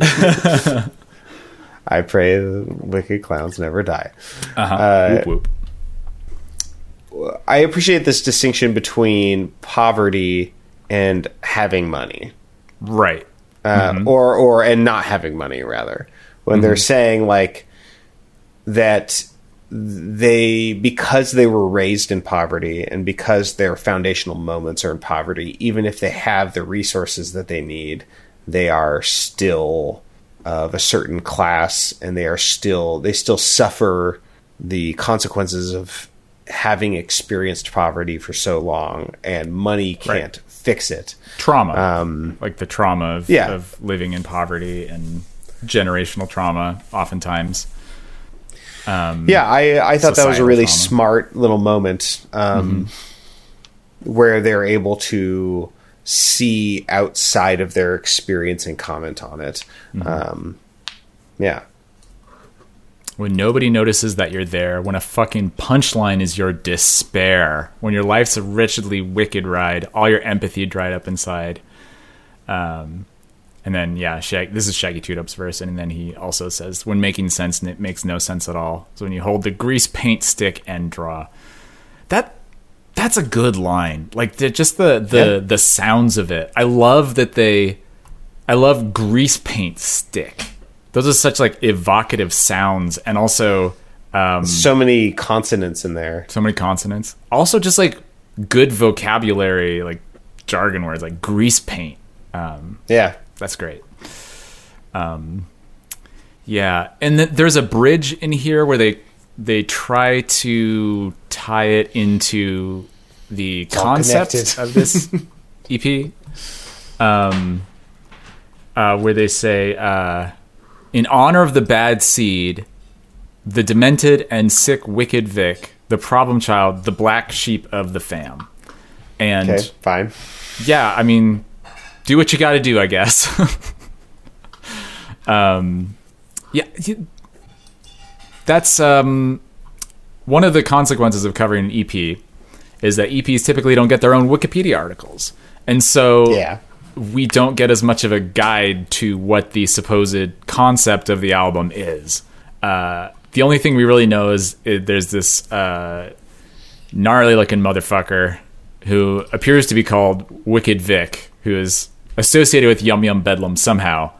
[1.87, 4.11] I pray the wicked clowns never die.
[4.57, 5.23] Uh-huh.
[5.25, 5.47] whoop,
[7.11, 7.41] whoop.
[7.47, 10.53] I appreciate this distinction between poverty
[10.89, 12.33] and having money.
[12.81, 13.25] Right.
[13.63, 16.07] uh, or or and not having money rather
[16.43, 17.65] when they're saying like
[18.67, 19.25] that
[19.77, 25.57] they because they were raised in poverty and because their foundational moments are in poverty
[25.59, 28.05] even if they have the resources that they need
[28.47, 30.01] they are still
[30.45, 34.21] of a certain class and they are still they still suffer
[34.59, 36.07] the consequences of
[36.47, 42.35] having experienced poverty for so long and money can't fix it Trauma.
[42.39, 43.51] like the trauma of, Um, yeah.
[43.51, 45.23] of living in poverty and
[45.65, 47.65] generational trauma, oftentimes.
[48.87, 50.77] Um, Yeah, I I thought that was a really trauma.
[50.79, 52.87] smart little moment um,
[54.03, 55.71] where they're able to
[56.03, 59.65] see outside of their experience and comment on it.
[60.05, 60.59] Um,
[61.39, 61.63] yeah,
[63.17, 68.03] When nobody notices that you're there, when a fucking punchline is your despair, when your
[68.03, 71.59] life's a wretchedly wicked ride, all your empathy dried up inside.
[72.47, 73.05] Um,
[73.65, 76.85] and then, yeah, Shag- this is Shaggy Two Dope's verse, and then he also says,
[76.85, 79.51] "When making sense, and it makes no sense at all." So when you hold the
[79.51, 81.27] grease paint stick and draw,
[82.09, 82.35] that
[82.93, 84.09] that's a good line.
[84.13, 85.39] Like the, just the the Yeah.
[85.39, 86.51] the sounds of it.
[86.55, 87.79] I love that they.
[88.47, 90.51] I love grease paint stick.
[90.91, 93.73] Those are such like evocative sounds, and also
[94.13, 96.25] um, so many consonants in there.
[96.29, 97.15] so many consonants.
[97.31, 97.97] Also, just like
[98.47, 99.99] good vocabulary, like
[100.47, 101.97] jargon words, like grease paint.
[102.33, 103.83] Um, Yeah, that's great.
[104.93, 105.47] Um,
[106.45, 108.99] yeah, and th- there's a bridge in here where they
[109.37, 112.87] they try to tie it into
[113.29, 115.09] the all concept of this
[115.69, 116.11] EP,
[116.99, 117.63] um,
[118.75, 120.31] uh, where they say, uh,
[120.93, 122.65] "In honor of the bad seed,
[123.45, 128.47] the demented and sick, wicked Vic, the problem child, the black sheep of the fam."
[129.17, 130.11] And okay, fine.
[130.65, 131.45] yeah, I mean,
[132.05, 133.27] do what you got to do, I guess.
[135.27, 135.97] um,
[136.51, 136.65] yeah,
[138.45, 139.41] that's um,
[140.25, 142.17] one of the consequences of covering an EP
[142.81, 145.33] is that EPs typically don't get their own Wikipedia articles,
[145.67, 146.59] and so Yeah,
[146.95, 151.33] we don't get as much of a guide to what the supposed concept of the
[151.33, 152.23] album is.
[152.63, 156.13] Uh, the only thing we really know is uh, there's this uh,
[156.93, 158.39] gnarly looking motherfucker
[158.85, 164.11] who appears to be called Wicked Vic, who is associated with Yum Yum Bedlam somehow.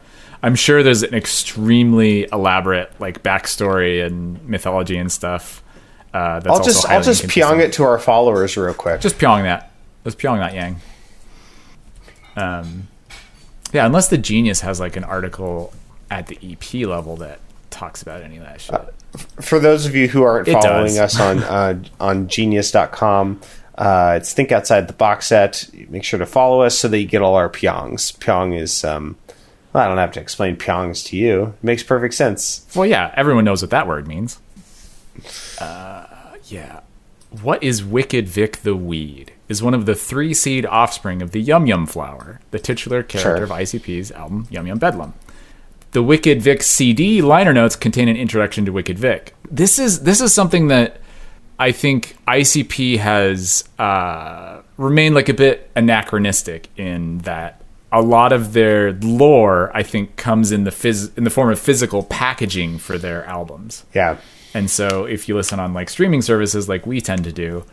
[0.42, 5.62] I'm sure there's an extremely elaborate like backstory and mythology and stuff.
[6.14, 9.00] Uh, that's I'll just I'll just pyong it to our followers real quick.
[9.00, 9.72] Just pyong that.
[10.04, 10.80] Let's pyong that yang.
[12.36, 12.88] Um,
[13.72, 15.72] yeah, unless the genius has like an article
[16.10, 18.80] at the EP level that talks about any of that shit.
[19.42, 20.98] for those of you who aren't It following does.
[21.16, 23.40] us on uh, on genius.com
[23.78, 27.06] uh, it's think outside the box set make sure to follow us so that you
[27.06, 29.16] get all our pyongs pyong is um,
[29.72, 33.12] well, i don't have to explain pyongs to you it makes perfect sense well, yeah,
[33.16, 34.38] everyone knows what that word means.
[35.58, 36.06] Uh,
[36.44, 36.80] yeah.
[37.42, 39.32] What is Wicked Vic the Weed?
[39.48, 43.36] Is one of the three seed offspring of the Yum Yum flower, the titular character
[43.36, 43.44] Sure.
[43.44, 45.14] of ICP's album Yum Yum Bedlam.
[45.92, 49.34] The Wicked Vic CD liner notes contain an introduction to Wicked Vic.
[49.50, 51.00] This is this is something that
[51.58, 58.52] I think ICP has uh, remained like a bit anachronistic in that a lot of
[58.52, 62.98] their lore, I think, comes in the phys- in the form of physical packaging for
[62.98, 63.84] their albums.
[63.94, 64.18] yeah
[64.52, 67.64] And so, if you listen on like streaming services, like we tend to do,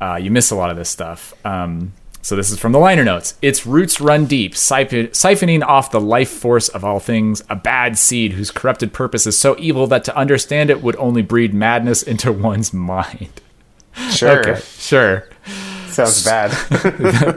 [0.00, 1.34] uh, you miss a lot of this stuff.
[1.44, 1.92] Um,
[2.24, 3.34] so this is from the liner notes.
[3.42, 7.42] Its roots run deep, siph- siphoning off the life force of all things.
[7.50, 11.20] A bad seed whose corrupted purpose is so evil that to understand it would only
[11.20, 13.42] breed madness into one's mind.
[14.10, 15.28] sure Okay, sure.
[15.88, 16.50] sounds bad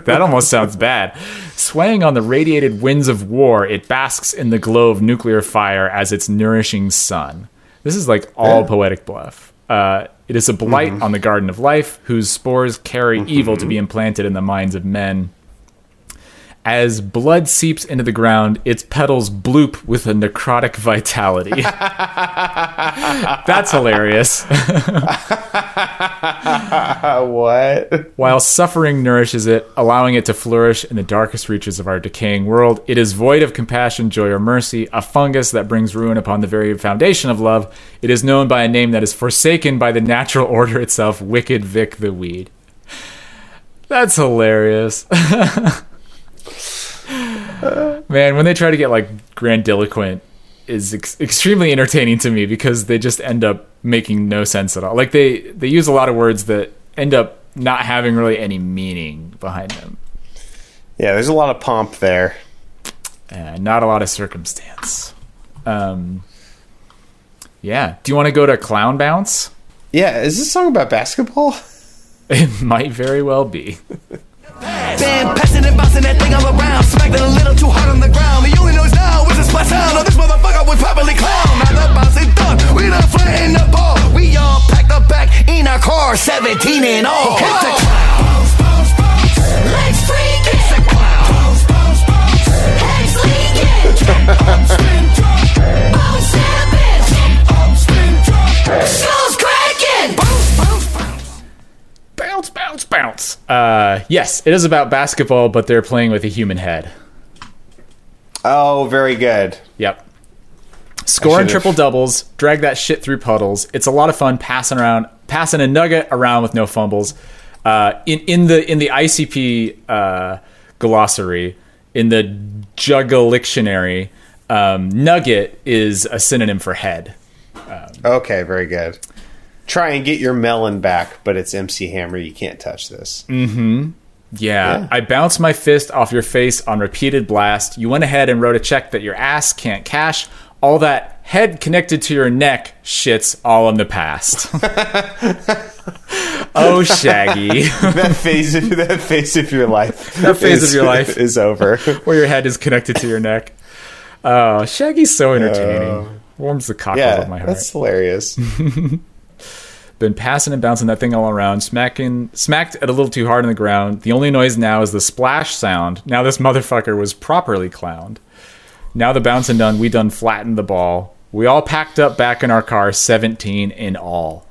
[0.05, 1.17] that almost sounds bad.
[1.57, 5.89] Swaying on the radiated winds of war, it basks in the glow of nuclear fire
[5.89, 7.49] as its nourishing sun.
[7.83, 9.51] This is like all poetic bluff.
[9.67, 11.03] Uh, it is a blight mm-hmm.
[11.03, 13.83] on the garden of life, whose spores carry evil to be mm-hmm.
[13.83, 15.29] implanted in the minds of men.
[16.67, 21.61] As blood seeps into the ground, its petals bloop with a necrotic vitality.
[23.47, 24.43] That's hilarious.
[27.23, 32.01] what While suffering nourishes it, allowing it to flourish in the darkest reaches of our
[32.01, 36.17] decaying world, it is void of compassion, joy, or mercy, a fungus that brings ruin
[36.17, 37.73] upon the very foundation of love.
[38.01, 41.63] It is known by a name that is forsaken by the natural order itself, Wicked
[41.63, 42.49] Vic the Weed.
[43.87, 45.05] That's hilarious.
[47.61, 50.21] Man, when they try to get like grandiloquent
[50.67, 54.83] is ex- extremely entertaining to me because they just end up making no sense at
[54.83, 54.95] all.
[54.95, 58.59] Like they they use a lot of words that end up not having really any
[58.59, 59.97] meaning behind them.
[60.97, 62.35] Yeah, there's a lot of pomp there.
[63.29, 65.13] and not a lot of circumstance.
[65.65, 66.23] Um,
[67.61, 67.95] yeah.
[68.03, 69.51] Do you want to go to Clown Bounce?
[69.91, 71.55] Yeah, is this song about basketball?
[72.29, 73.77] It might very well be.
[74.97, 76.83] Been passing and bouncing that thing all around.
[76.83, 78.45] Smacked it a little too hard on the ground.
[78.45, 79.93] The only noise now is the splash sound.
[79.93, 81.53] Oh, this motherfucker would probably clown.
[81.61, 82.57] Now the bounce is done.
[82.73, 83.93] We done flattened the ball.
[84.17, 87.37] We all packed up back in our car, 17 and all.
[87.37, 88.41] It's a clown.
[89.69, 90.57] Let's freak it.
[90.57, 91.61] It's a clown.
[92.81, 93.93] Heads leaking.
[95.93, 97.05] Oh, Sabbath.
[97.77, 97.85] Skulls
[98.65, 99.16] cracking.
[103.47, 106.91] Uh, yes, it is about basketball, but they're playing with a human head.
[108.43, 109.57] Oh, very good.
[109.77, 110.05] Yep.
[111.05, 113.67] Scoring triple doubles, drag that shit through puddles.
[113.73, 117.13] It's a lot of fun passing around, passing a nugget around with no fumbles.
[117.63, 120.37] Uh, in in the in the ICP uh,
[120.79, 121.57] glossary,
[121.93, 122.23] in the
[122.75, 124.09] Juggalictionary,
[124.49, 127.15] um, nugget is a synonym for head.
[128.05, 128.99] Okay, very good.
[129.67, 132.17] Try and get your melon back, but it's MC Hammer.
[132.17, 133.25] You can't touch this.
[133.27, 133.91] Mm-hmm.
[134.33, 134.87] Yeah, Yeah.
[134.91, 137.77] I bounced my fist off your face on repeated blast.
[137.77, 140.27] You went ahead and wrote a check that your ass can't cash.
[140.61, 144.49] All that head connected to your neck shits all in the past.
[146.55, 147.63] oh, Shaggy.
[147.81, 150.13] that phase of that phase of your life.
[150.15, 151.17] That phase is- of your life.
[151.17, 151.77] is over.
[152.05, 153.53] Where your head is connected to your neck.
[154.23, 155.35] Oh, Shaggy's so oh.
[155.35, 156.21] entertaining.
[156.37, 157.47] Warms the cockles yeah, of my heart.
[157.47, 158.37] that's hilarious.
[159.99, 163.45] Been passing and bouncing that thing all around, smacking, smacked it a little too hard
[163.45, 164.01] on the ground.
[164.01, 166.01] The only noise now is the splash sound.
[166.05, 168.17] Now this motherfucker was properly clowned.
[168.93, 171.15] Now the bouncing done, we done flattened the ball.
[171.31, 174.45] We all packed up back in our car, 17 in all.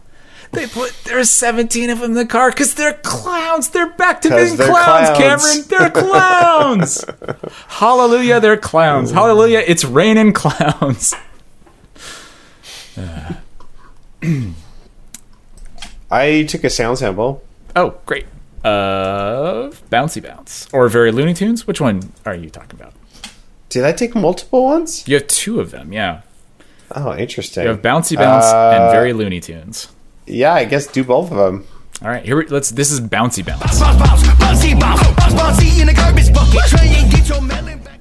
[0.52, 3.70] They put there's 17 of them in the car because they're clowns.
[3.70, 5.18] They're back to being clowns, clowns.
[5.18, 5.64] Cameron.
[5.68, 7.04] They're clowns.
[7.68, 9.10] Hallelujah, they're clowns.
[9.10, 11.14] Hallelujah, it's raining clowns.
[16.10, 17.42] I took a sound sample.
[17.74, 18.26] Oh, great.
[18.64, 20.68] Uh, Bouncy Bounce.
[20.72, 21.66] Or Very Looney Tunes?
[21.66, 22.92] Which one are you talking about?
[23.68, 25.06] Did I take multiple ones?
[25.08, 26.22] You have two of them, yeah.
[26.94, 27.64] Oh, interesting.
[27.64, 29.88] You have Bouncy Bounce Uh, and Very Looney Tunes.
[30.26, 31.66] Yeah, I guess do both of them.
[32.02, 32.70] All right, here we, let's.
[32.70, 33.80] This is Bouncy Bounce.
[33.80, 36.68] Bounce, bounce, bouncy, bounce, bounce, bouncy in the garbage bucket.
[36.68, 38.00] Try and get your melon back.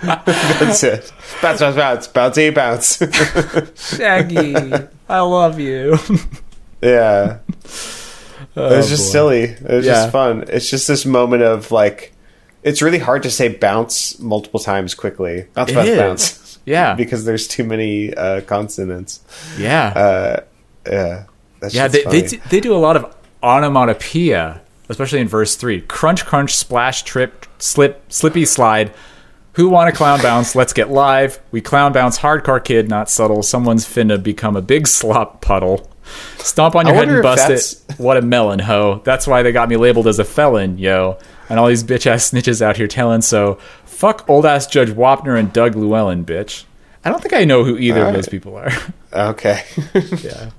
[0.60, 1.12] That's it.
[1.40, 2.96] Bounce, bounce, bounce, bouncy, bounce.
[3.96, 4.54] Shaggy,
[5.08, 5.98] I love you.
[6.82, 7.38] yeah.
[7.64, 9.12] it's just boy.
[9.12, 9.42] silly.
[9.42, 9.92] It's Yeah.
[9.94, 10.44] just fun.
[10.48, 12.12] It's just this moment of like,
[12.62, 15.46] it's really hard to say bounce multiple times quickly.
[15.54, 16.58] Bounce, bounce, bounce.
[16.64, 19.20] Yeah, Because there's too many uh, consonants.
[19.58, 20.40] yeah,
[20.86, 21.24] Yeah.
[21.60, 21.88] That's yeah.
[21.88, 25.80] They, they do- they do a lot of onomatopoeia, especially in verse three.
[25.80, 28.92] Crunch, crunch, splash, trip, slip, slippy, slide.
[29.54, 30.54] Who want a clown bounce?
[30.56, 31.38] Let's get live.
[31.52, 33.42] We clown bounce, hardcore kid, not subtle.
[33.42, 35.88] Someone's finna become a big slop puddle.
[36.38, 37.78] Stomp on your I head and bust it.
[37.98, 39.00] What a melon, ho.
[39.04, 41.18] That's why they got me labeled as a felon, yo.
[41.48, 43.58] And all these bitch ass snitches out here telling so.
[43.84, 46.64] Fuck old ass Judge Wapner and Doug Llewellyn, bitch.
[47.04, 48.30] I don't think I know who either of those right.
[48.30, 48.70] people are.
[49.12, 49.62] Okay.
[50.22, 50.50] yeah.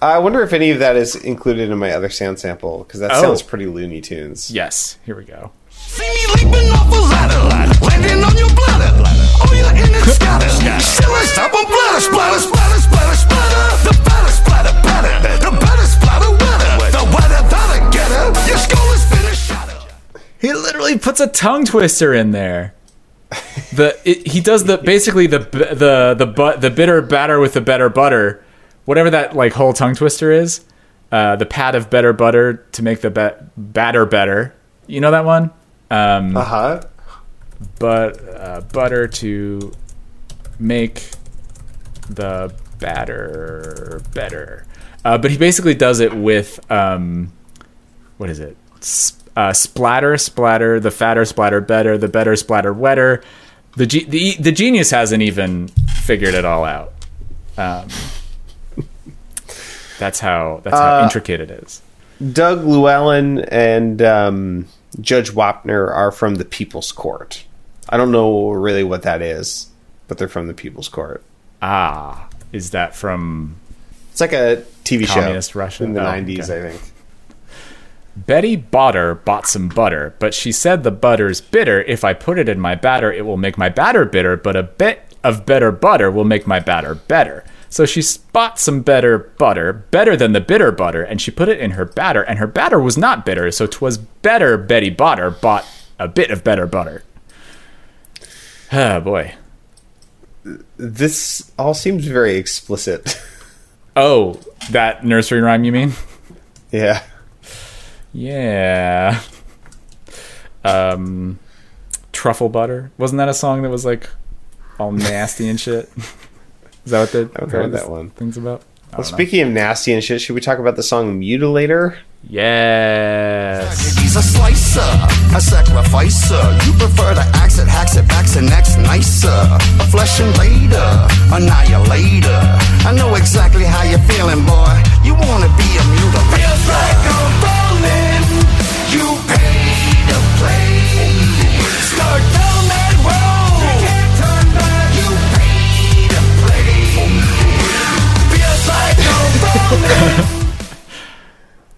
[0.00, 3.10] I wonder if any of that is included in my other sound sample because that
[3.12, 3.20] Oh.
[3.22, 4.50] sounds pretty Looney Tunes.
[4.52, 5.50] Yes, here we go.
[5.70, 9.26] See me leaping off a ladder, ladder, landing on your bladder, bladder.
[9.42, 10.82] Oh, you're in it, scatter, scatter.
[10.82, 12.61] Still I stop on bladder, splatter, splatter, splatter,
[20.98, 22.74] Puts a tongue twister in there.
[23.74, 27.60] The it, he does the basically the the the but the bitter batter with the
[27.62, 28.44] better butter,
[28.84, 30.64] whatever that like whole tongue twister is.
[31.10, 34.54] Uh, the pat of better butter to make the ba- batter better.
[34.86, 35.50] You know that one?
[35.90, 36.82] Um, Uh huh.
[37.78, 39.72] but uh, butter to
[40.58, 41.10] make
[42.08, 44.66] the batter better.
[45.04, 47.32] Uh, but he basically does it with um,
[48.18, 48.56] what is it?
[48.80, 53.22] S- uh, splatter, splatter, the fatter splatter better, the better splatter wetter.
[53.76, 56.92] The, ge- the the genius hasn't even figured it all out.
[57.56, 57.88] Um,
[59.98, 61.82] that's how that's how intricate it is.
[62.32, 64.68] Doug Llewellyn and um,
[65.00, 67.44] Judge Wapner are from the People's Court.
[67.88, 69.68] I don't know really what that is,
[70.08, 71.22] but they're from the People's Court.
[71.60, 73.56] Ah, is that from
[74.10, 75.84] It's like a TV Communist show Russia?
[75.84, 76.66] in the Oh, 90s, okay.
[76.68, 76.91] I think.
[78.16, 81.82] Betty Botter bought some butter, but she said the butter's bitter.
[81.82, 84.62] If I put it in my batter, it will make my batter bitter, but a
[84.62, 87.44] bit of better butter will make my batter better.
[87.70, 88.02] So she
[88.34, 91.86] bought some better butter, better than the bitter butter, and she put it in her
[91.86, 95.64] batter, and her batter was not bitter, so 'twas better Betty Botter bought
[95.98, 97.02] a bit of better butter.
[98.72, 99.34] Oh boy.
[100.76, 103.18] This all seems very explicit.
[103.94, 104.40] Oh,
[104.70, 105.92] that nursery rhyme you mean?
[106.70, 107.02] yeah.
[108.12, 109.20] Yeah.
[110.64, 111.40] Um,
[112.12, 112.92] truffle butter.
[112.96, 114.08] Wasn't that a song that was like
[114.78, 115.90] all nasty and shit?
[116.84, 118.10] Is that what the I've is heard that one.
[118.10, 118.60] Thing's about.
[118.92, 119.16] I Well, don't know.
[119.16, 121.96] speaking of nasty and shit, should we talk about the song Mutilator?
[122.22, 123.98] Yes.
[123.98, 124.86] He's a slicer,
[125.34, 126.38] a sacrificer.
[126.64, 129.26] You prefer to axe it, hacks it, backs it, next nicer.
[129.26, 129.58] A
[129.90, 132.38] flesh invader, annihilator.
[132.86, 134.78] I know exactly how you're feeling, boy.
[135.02, 136.38] You wanna be a mutilator.
[136.38, 137.02] Feels like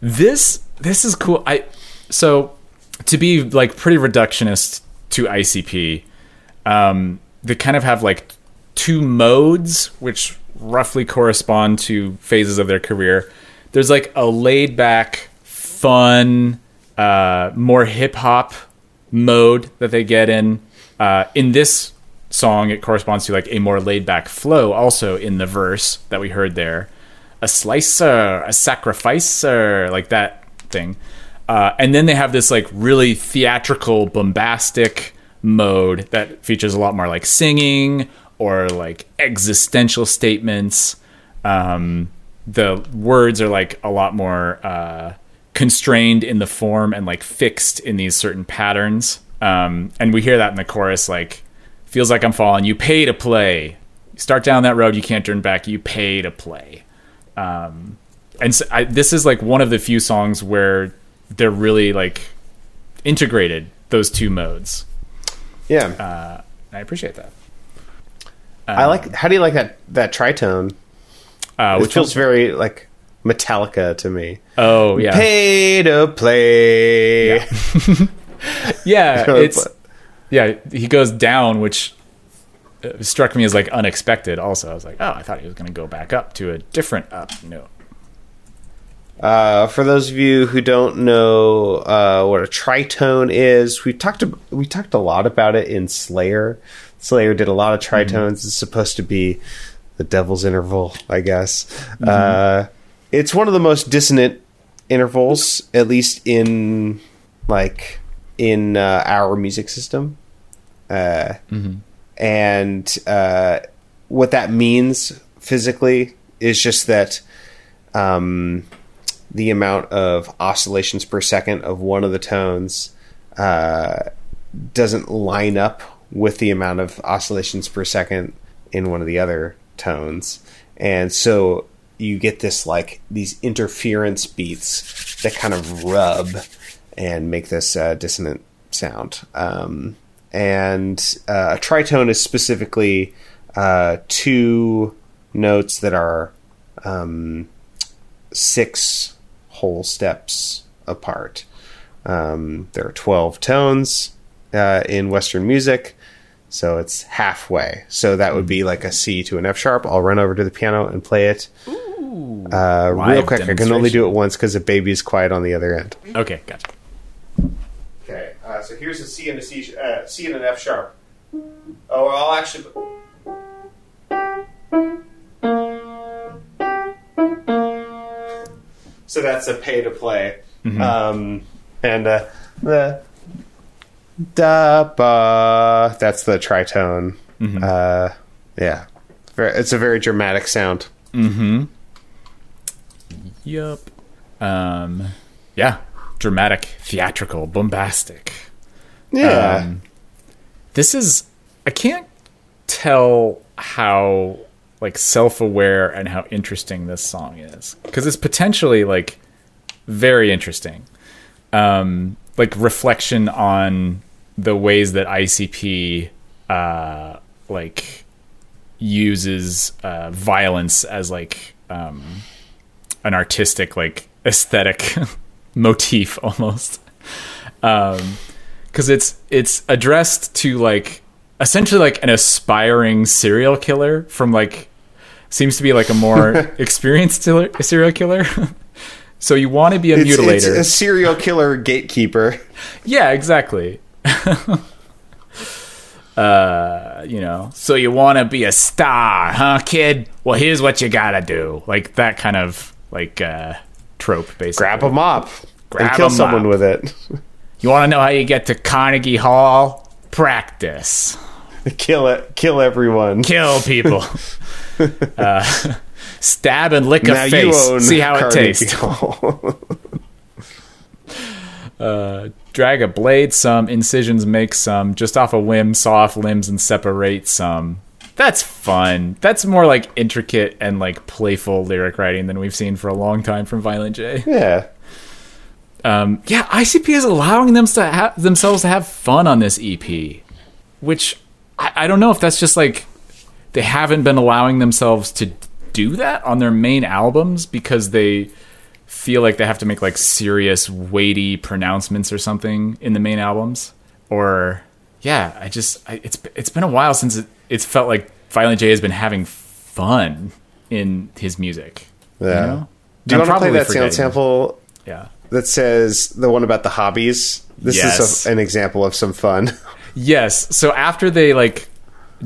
[0.05, 1.42] This this is cool.
[1.47, 1.64] I
[2.11, 2.55] so
[3.07, 6.03] to be like pretty reductionist to ICP,
[6.66, 8.34] um, they kind of have like
[8.74, 13.32] two modes which roughly correspond to phases of their career.
[13.72, 16.61] There's like a laid back, fun,
[16.99, 18.53] uh, more hip hop
[19.11, 20.61] mode that they get in.
[21.01, 21.95] Uh, in this
[22.28, 26.20] song, it corresponds to like a more laid back flow, also in the verse that
[26.20, 26.90] we heard there.
[27.45, 30.97] A slicer, a sacrificer, like that thing.
[31.47, 36.95] Uh, and then they have this like really theatrical, bombastic mode that features a lot
[36.95, 40.97] more like singing or like existential statements.
[41.45, 42.11] Um,
[42.47, 45.14] the words are like a lot more uh,
[45.53, 49.20] constrained in the form and like fixed in these certain patterns.
[49.42, 51.42] Um, and we hear that in the chorus, like
[51.84, 52.64] feels like I'm falling.
[52.64, 53.76] You pay to play.
[54.16, 54.97] Start down that road.
[54.97, 55.66] You can't turn back.
[55.66, 56.84] You pay to play.
[57.37, 57.99] Um,
[58.41, 60.95] and so I, this is like one of the few songs where
[61.30, 62.22] they're really like
[63.05, 64.87] integrated those two modes.
[65.68, 65.87] Yeah.
[65.87, 67.32] And I appreciate that.
[68.66, 70.74] I like how do you like that that tritone?
[71.59, 72.89] Uh, which feels feels very like
[73.24, 74.39] Metallica to me.
[74.59, 77.37] oh yeah Pay to play.
[78.85, 79.66] yeah it's
[80.30, 82.04] yeah he goes down which uh,
[83.01, 85.66] struck me as like unexpected also i was like oh i thought he was going
[85.66, 87.68] to go back up to a different up note
[89.20, 94.22] Uh, for those of you who don't know uh, what a tritone is, we talked
[94.24, 96.59] ab- we talked a lot about it in Slayer.
[96.99, 98.45] Slayer did a lot of tritones.
[98.45, 99.39] It's supposed to be
[99.99, 101.66] the devil's interval, I guess.
[102.03, 102.66] Uh,
[103.12, 104.41] it's one of the most dissonant
[104.89, 107.01] intervals, at least in
[107.47, 108.01] like
[108.37, 110.16] in uh, our music system.
[110.91, 111.35] Uh,
[112.17, 113.61] And uh,
[114.09, 117.21] what that means physically is just that
[117.95, 118.65] um,
[119.31, 122.95] the amount of oscillations per second of one of the tones
[123.37, 124.11] uh,
[124.73, 128.33] doesn't line up with the amount of oscillations per second
[128.73, 130.43] in one of the other tones.
[130.77, 131.67] And so
[131.99, 136.29] you get this like these interference beats that kind of rub
[136.97, 139.23] and make this uh, dissonant sound.
[139.35, 139.97] Um,
[140.35, 143.14] and uh, a tritone is specifically
[143.55, 144.95] uh, two
[145.32, 146.32] notes that are
[146.85, 147.49] um,
[148.32, 149.16] six
[149.49, 151.45] whole steps apart.
[152.05, 154.16] Um, there are 12 tones
[154.53, 155.97] uh, in Western music,
[156.49, 157.85] so it's halfway.
[157.89, 159.87] So that would be like a C to an F sharp.
[159.87, 161.49] I'll run over to the piano and play it.
[161.68, 165.45] Uh, real quick, I can only do it once because the baby is quiet on
[165.45, 165.97] the other end.
[166.16, 166.70] okay gotcha
[168.65, 170.97] so here's a C and a C, uh, C and an F sharp.
[171.91, 172.65] Oh, I'll actually.
[179.07, 180.41] So that's a pay to play,
[180.81, 181.43] um,
[181.83, 182.25] and uh,
[182.62, 183.03] the
[184.35, 185.97] da ba.
[186.01, 187.17] That's the tritone.
[187.62, 188.09] Uh,
[188.59, 188.87] yeah,
[189.37, 190.89] it's a very dramatic sound.
[193.45, 193.81] Yup.
[194.41, 195.09] Um,
[195.55, 195.79] yeah.
[196.19, 198.33] Dramatic, theatrical, bombastic.
[199.15, 199.83] Yeah, Um,
[200.75, 201.25] this is
[201.67, 202.07] I can't
[202.67, 204.39] tell how
[204.81, 207.77] like self-aware and how interesting this song is.
[207.85, 209.19] Because it's potentially like
[209.87, 210.85] very interesting.
[211.53, 214.03] Um, like reflection on
[214.37, 216.11] the ways that ICP
[216.51, 218.05] uh, like
[218.79, 222.03] uses uh, violence as like um,
[223.05, 224.97] an artistic like aesthetic
[225.55, 226.81] motif almost.
[227.62, 228.17] Um
[228.75, 231.01] because it's it's addressed to like
[231.41, 234.68] essentially like an aspiring serial killer from like
[235.31, 238.25] seems to be like a more experienced killer, serial killer
[239.20, 242.41] so you want to be a it's, mutilator it's a serial killer gatekeeper.
[242.85, 243.81] yeah exactly
[246.16, 250.09] uh, you know, so you want to be a star, huh, kid?
[250.22, 251.62] Well, here's what you gotta do.
[251.66, 253.55] Like that kind of like uh,
[253.99, 254.62] trope, basically.
[254.64, 255.29] Grab a mop
[255.70, 256.95] Grab and kill someone with it.
[257.65, 259.91] You want to know how you get to Carnegie Hall?
[260.11, 261.17] Practice.
[261.79, 262.37] kill it.
[262.37, 263.23] Kill everyone.
[263.23, 264.05] Kill people.
[265.17, 265.75] uh,
[266.21, 267.89] stab and lick a now you face.
[267.89, 268.71] See how it tastes.
[268.71, 269.59] Hall.
[272.53, 276.61] Drag a blade some, incisions make some, just off a whim, saw off limbs and
[276.61, 277.81] separate some.
[278.17, 279.17] That's fun.
[279.23, 283.23] That's more like intricate and like playful lyric writing than we've seen for a long
[283.23, 284.23] time from Violent J.
[284.27, 284.67] yeah.
[285.85, 290.22] Um, yeah, ICP is allowing them to ha- themselves to have fun on this EP,
[290.80, 291.18] which
[291.59, 292.87] I, I don't know if that's just like
[293.53, 295.30] they haven't been allowing themselves to
[295.74, 298.30] do that on their main albums because they
[298.87, 303.18] feel like they have to make like serious, weighty pronouncements or something in the main
[303.18, 303.74] albums,
[304.09, 304.62] or
[305.03, 308.59] yeah, I just I, it's it's been a while since it, it's felt like Violent
[308.59, 310.32] J has been having fun
[310.70, 311.89] in his music.
[312.20, 312.28] Yeah.
[312.28, 312.68] You know?
[313.07, 315.09] Do you I'm want to play that sound sample Yeah.
[315.35, 317.45] That says the one about the hobbies?
[317.59, 318.01] This Yes.
[318.01, 319.51] is a, an example of some fun.
[319.97, 320.57] Yes.
[320.57, 321.68] So after they like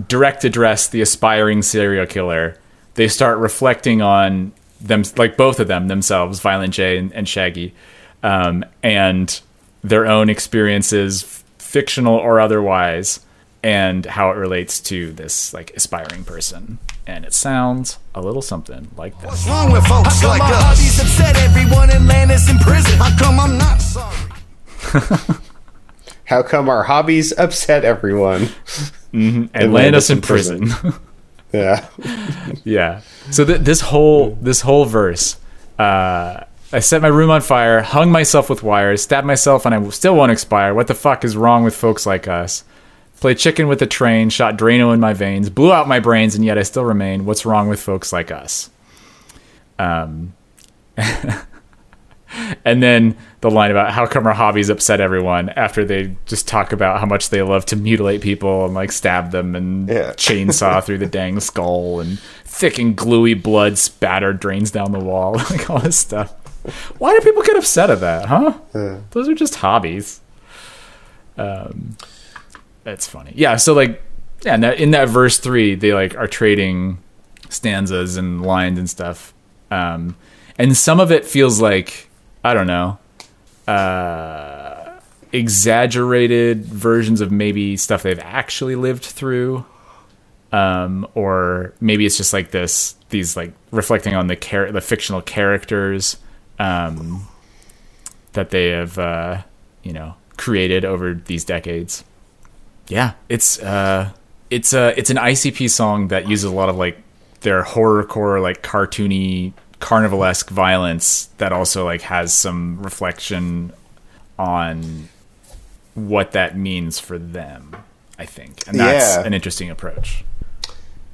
[0.06, 2.56] direct address the aspiring serial killer,
[2.94, 7.74] they start reflecting on them, like both of them themselves, Violent J and, and Shaggy,
[8.22, 9.38] um, and
[9.84, 13.20] their own experiences, f- fictional or otherwise,
[13.62, 16.78] and how it relates to this like aspiring person.
[17.08, 19.30] And it sounds a little something like this.
[19.30, 20.62] What's wrong with folks How come like us?
[20.62, 22.98] hobbies upset everyone and Landis in prison?
[22.98, 25.38] How come I'm not sorry?
[26.26, 28.48] How come our hobbies upset everyone?
[29.10, 30.68] And, And land us in prison.
[31.52, 31.86] Yeah.
[32.64, 33.00] Yeah.
[33.30, 35.36] So th- this whole this whole verse,
[35.78, 36.44] uh,
[36.74, 40.14] I set my room on fire, hung myself with wires, stabbed myself, and I still
[40.14, 40.74] won't expire.
[40.74, 42.64] What the fuck is wrong with folks like us?
[43.20, 46.44] Played chicken with a train, shot Drano in my veins, blew out my brains, and
[46.44, 47.24] yet I still remain.
[47.24, 48.70] What's wrong with folks like us?
[49.78, 50.34] Um,
[52.64, 56.72] and then the line about how come our hobbies upset everyone after they just talk
[56.72, 60.12] about how much they love to mutilate people and like stab them and Yeah.
[60.16, 65.32] chainsaw through the dang skull and thick and gluey blood spatter drains down the wall
[65.50, 66.34] like all this stuff
[66.98, 68.54] why do people get upset at that huh
[69.10, 70.20] those are just hobbies
[71.38, 71.96] um
[72.88, 73.32] that's funny.
[73.34, 74.02] Yeah so like
[74.42, 76.98] yeah in that, in that verse three they like are trading
[77.50, 79.34] stanzas and lines and stuff.
[79.70, 80.16] Um
[80.56, 82.08] and some of it feels like
[82.44, 82.98] i don't know
[83.66, 84.98] uh
[85.32, 89.66] exaggerated versions of maybe stuff they've actually lived through.
[90.50, 95.20] Um or maybe it's just like this these like reflecting on the char- the fictional
[95.20, 96.16] characters
[96.58, 97.28] um
[98.32, 99.42] that they have uh
[99.82, 102.04] you know created over these decades
[102.88, 104.10] yeah it's uh
[104.50, 106.98] it's a it's an icp song that uses a lot of like
[107.40, 113.72] their horrorcore like cartoony carnivalesque violence that also like has some reflection
[114.38, 115.08] on
[115.94, 117.76] what that means for them
[118.18, 119.24] i think and that's Yeah.
[119.26, 120.24] an interesting approach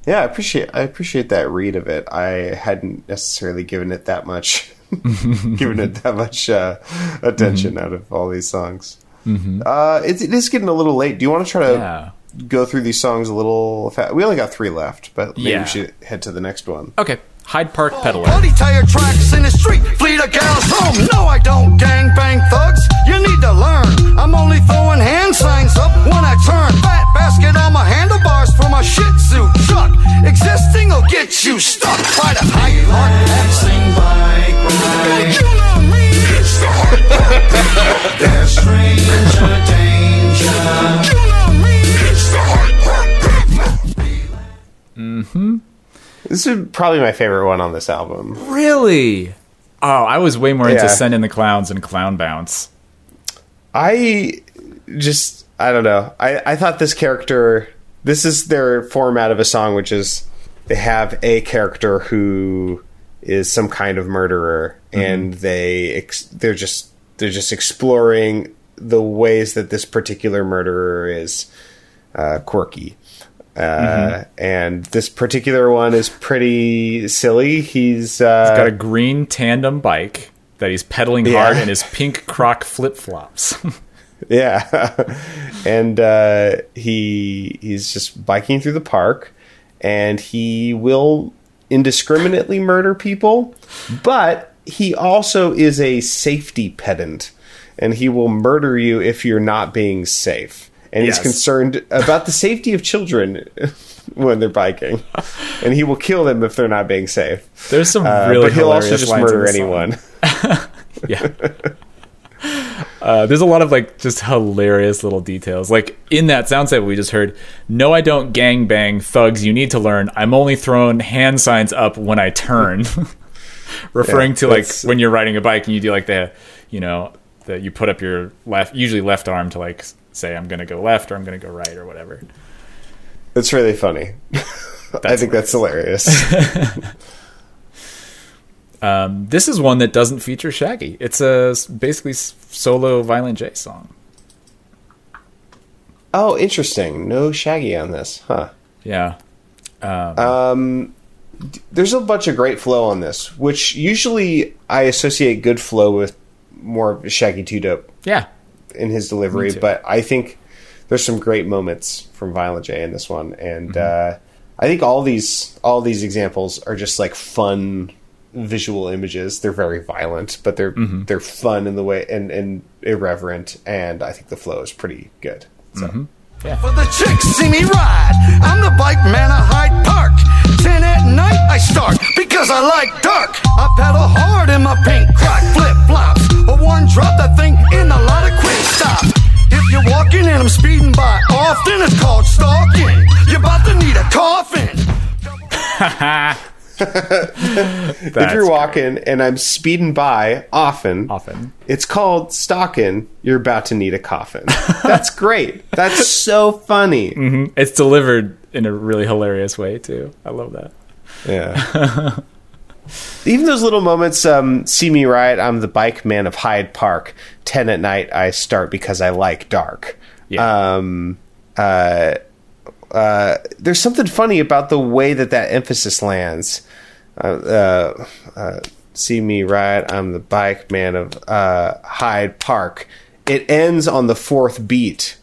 [0.06, 2.06] Yeah, I appreciate I appreciate that read of it.
[2.12, 6.76] I hadn't necessarily given it that much given it that much uh,
[7.22, 7.84] attention Mm-hmm.
[7.86, 8.98] out of all these songs.
[9.26, 11.18] Uh, it, it is getting a little late.
[11.18, 12.10] Do you want to try to yeah
[12.48, 13.90] go through these songs a little?
[13.90, 15.62] Fa- we only got three left, but maybe Yeah.
[15.62, 16.92] we should head to the next one.
[16.98, 20.96] okay hyde park peddler Bloody tire tracks in the street, fleet of gals home.
[21.12, 22.80] No, I don't gang bang thugs.
[23.06, 24.16] You need to learn.
[24.18, 26.72] I'm only throwing hand signs up when I turn.
[26.80, 29.90] Fat basket on my handlebars for my shih tzu truck.
[30.24, 31.98] Existing will get you stuck.
[32.16, 35.32] Try to Hyde Park passing bike ride.
[35.34, 36.04] You know me.
[36.38, 38.18] It's the hard part.
[38.20, 40.60] There's stranger danger.
[41.08, 41.76] You know me.
[42.08, 43.08] It's the hard part.
[44.96, 45.58] Mm-hmm.
[46.28, 48.34] This is probably my favorite one on this album.
[48.52, 49.34] really
[49.82, 50.88] oh i was way more into Yeah.
[50.88, 52.70] send in the clowns and clown bounce
[53.74, 54.40] I
[54.98, 56.12] just I don't know.
[56.20, 57.68] I I thought this character
[58.04, 60.26] this is their format of a song which is
[60.66, 62.82] they have a character who
[63.22, 69.54] is some kind of murderer and they ex- they're just they're just exploring the ways
[69.54, 71.50] that this particular murderer is
[72.14, 72.96] uh, quirky.
[73.56, 77.60] Uh, and this particular one is pretty silly.
[77.60, 81.40] He's uh, he's got a green tandem bike that he's pedaling Yeah.
[81.44, 83.54] hard in his pink croc flip-flops
[84.30, 84.94] Yeah,
[85.66, 89.32] and uh, he he's just biking through the park,
[89.80, 91.32] and he will
[91.70, 93.54] indiscriminately murder people,
[94.02, 97.32] but he also is a safety pedant,
[97.78, 100.70] and he will murder you if you're not being safe.
[100.92, 101.16] And Yes.
[101.16, 103.44] he's concerned about the safety of children
[104.14, 105.02] when they're biking,
[105.64, 107.48] and he will kill them if they're not being safe.
[107.70, 109.98] There's some Uh, really but he'll also just murder anyone.
[111.08, 111.28] Yeah.
[113.04, 115.70] Uh, there's a lot of like just hilarious little details.
[115.70, 117.36] Like in that sound sample we just heard,
[117.68, 119.44] no, I don't gang bang thugs.
[119.44, 120.08] You need to learn.
[120.16, 122.84] I'm only throwing hand signs up when I turn,
[123.92, 126.32] referring Yeah, to like when you're riding a bike and you do like the,
[126.70, 127.12] you know,
[127.44, 130.80] that you put up your left, usually left arm to like say I'm gonna go
[130.80, 132.22] left or I'm gonna go right or whatever.
[133.36, 134.14] It's really funny.
[135.04, 136.08] I think that's hilarious.
[138.84, 140.96] Um, this is one that doesn't feature Shaggy.
[141.00, 143.88] It's a basically solo Violent J song.
[146.12, 147.08] oh, interesting.
[147.08, 148.50] No Shaggy on this, huh?
[148.84, 149.16] Yeah.
[149.82, 150.94] Um,
[151.72, 156.16] there's a bunch of great flow on this, which usually I associate good flow with
[156.60, 158.26] more Shaggy Two Dope Yeah.
[158.74, 160.38] in his delivery, but I think
[160.88, 164.14] there's some great moments from Violent J in this one, and Mm-hmm.
[164.16, 164.18] uh,
[164.58, 167.90] I think all these all these examples are just like fun
[168.34, 169.40] visual images.
[169.40, 171.04] They're very violent, but they're Mm-hmm.
[171.04, 175.10] they're fun in the way and, and irreverent, and I think the flow is pretty
[175.20, 175.46] good.
[175.74, 175.86] So.
[175.88, 176.04] Mm-hmm.
[176.60, 178.12] For the chicks see me ride.
[178.44, 180.12] I'm the bike man of Hyde Park.
[180.60, 183.30] Ten at night I start because I like dark.
[183.56, 186.20] I pedal hard in my pink croc flip flops.
[186.52, 189.00] A one drop that thing in a lot of quick stop.
[189.48, 192.92] If you're walking and I'm speeding by often, it's called stalking.
[193.26, 194.76] You're about to need a coffin.
[196.80, 201.52] if you're walking and I'm speeding by often, Often.
[201.66, 203.08] it's called stalking.
[203.22, 204.44] You're about to need a coffin.
[204.82, 205.70] That's great.
[205.70, 207.12] That's so funny.
[207.56, 210.12] It's delivered in a really hilarious way too.
[210.24, 210.72] I love that.
[211.26, 212.18] Yeah.
[213.24, 217.14] Even those little moments, um, see me ride, I'm the bike man of Hyde Park.
[217.44, 219.98] Ten at night I start because I like dark.
[220.28, 220.74] Yeah.
[220.76, 221.18] Um,
[221.56, 222.16] uh,
[222.94, 226.66] uh, there's something funny about the way that that emphasis lands.
[227.22, 228.60] Uh, uh, uh,
[228.94, 232.88] see me ride, I'm the bike man of uh, Hyde Park.
[233.26, 235.16] It ends on the fourth beat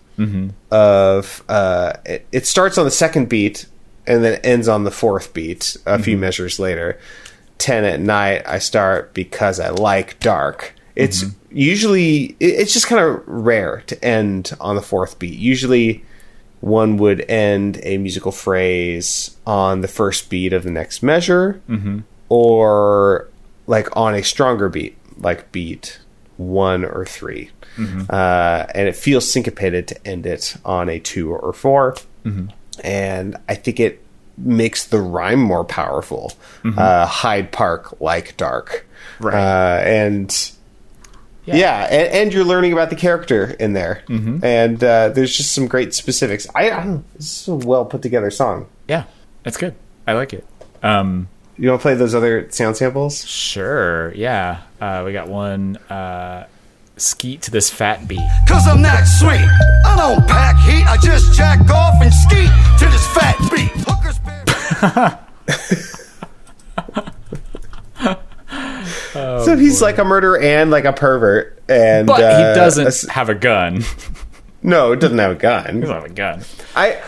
[0.72, 1.44] of.
[1.50, 3.66] Uh, it, it starts on the second beat
[4.06, 7.00] and then ends on the fourth beat a few measures later.
[7.60, 10.74] 10 at night, I start because I like dark.
[10.96, 15.38] It's usually, it- it's just kind of rare to end on the fourth beat.
[15.40, 16.04] Usually,
[16.62, 21.60] one would end a musical phrase on the first beat of the next measure
[22.30, 23.28] or
[23.68, 26.00] like on a stronger beat, like beat
[26.38, 27.50] one or 3
[28.10, 31.96] Uh, and it feels syncopated to end it on a two or 4
[32.84, 34.04] And I think it
[34.38, 36.34] makes the rhyme more powerful.
[36.78, 38.86] Uh, Hyde Park, like dark.
[39.20, 39.34] Right.
[39.36, 40.52] Uh, and
[41.46, 45.68] yeah, and, and you're learning about the character in there, and uh, there's just some
[45.68, 46.48] great specifics.
[46.56, 47.14] I, I don't.
[47.16, 48.68] This is a well put together song.
[48.88, 49.04] Yeah,
[49.46, 49.76] it's good.
[50.08, 50.46] I like it.
[50.84, 51.28] Um,
[51.58, 53.26] You want to play those other sound samples?
[53.26, 54.14] sure.
[54.16, 54.62] Yeah.
[54.80, 55.78] Uh, we got one.
[55.90, 56.48] Uh,
[56.98, 58.20] skeet to this fat beat.
[58.48, 59.48] Cause I'm that sweet.
[59.86, 62.46] I don't pack heat, I just jack off and ski
[62.78, 63.72] to this fat beat.
[63.88, 64.20] Hookers
[69.14, 73.08] so he's like a murderer and like a pervert, and But uh, he doesn't ass-
[73.08, 73.84] have a gun.
[74.64, 75.80] no, it doesn't have a he gun.
[75.82, 76.42] doesn't have a gun.
[76.76, 77.02] I.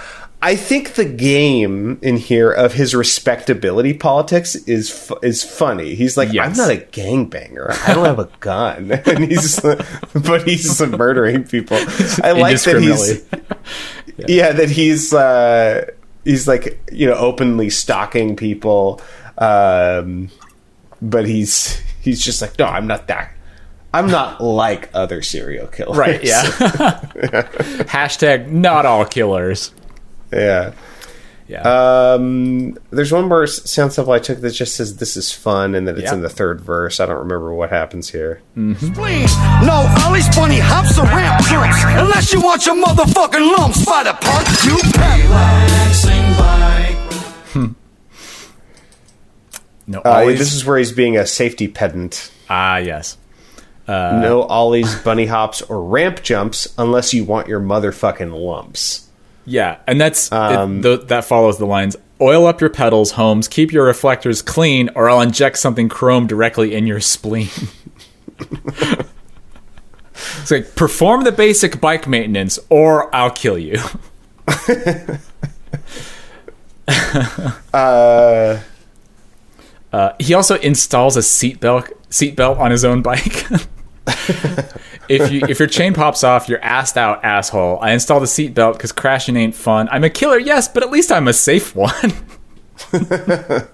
[0.45, 5.95] I think the game in here of his respectability politics is fu- is funny.
[5.95, 6.45] He's like, Yes.
[6.49, 7.71] I'm not a gangbanger.
[7.87, 9.57] I don't have a gun, and he's
[10.13, 11.77] but he's murdering people.
[12.21, 13.41] I like that he's Indiscriminately.
[14.27, 15.85] yeah that he's uh
[16.25, 18.99] he's like you know openly stalking people
[19.37, 20.29] um
[21.01, 23.31] but he's he's just like no i'm not that
[23.93, 26.23] i'm not like other serial killers Right.
[26.23, 26.41] Yeah.
[27.87, 29.71] Hashtag not all killers.
[30.31, 30.73] yeah
[31.47, 31.61] Yeah.
[32.13, 35.87] um there's one more sound sample i took that just says this is fun and
[35.87, 36.15] that it's Yeah.
[36.15, 38.41] in the third verse i don't remember what happens here
[38.77, 39.27] spleen.
[39.63, 41.77] No, Ollies bunny hops or ramp jumps.
[41.85, 46.82] Unless you want your motherfucking lumps by the park, you pay.
[49.87, 49.99] No.
[49.99, 53.17] uh, this is where he's being a safety pedant ah yes.
[53.87, 59.07] no ollies bunny hops or ramp jumps unless you want your motherfucking lumps
[59.45, 61.97] Yeah, and that's Um, it, th- that follows the lines.
[62.21, 63.49] Oil up your pedals, Holmes.
[63.49, 67.49] Keep your reflectors clean, or I'll inject something chrome directly in your spleen.
[68.39, 69.09] it's
[70.49, 73.79] like perform the basic bike maintenance, or I'll kill you.
[77.73, 78.59] uh
[79.93, 83.45] Uh, he also installs a seatbelt seatbelt on his own bike.
[85.07, 87.77] if you if your chain pops off, you're assed out, asshole.
[87.79, 89.87] I installed a seatbelt because crashing ain't fun.
[89.91, 91.91] I'm a killer, yes, but at least I'm a safe one.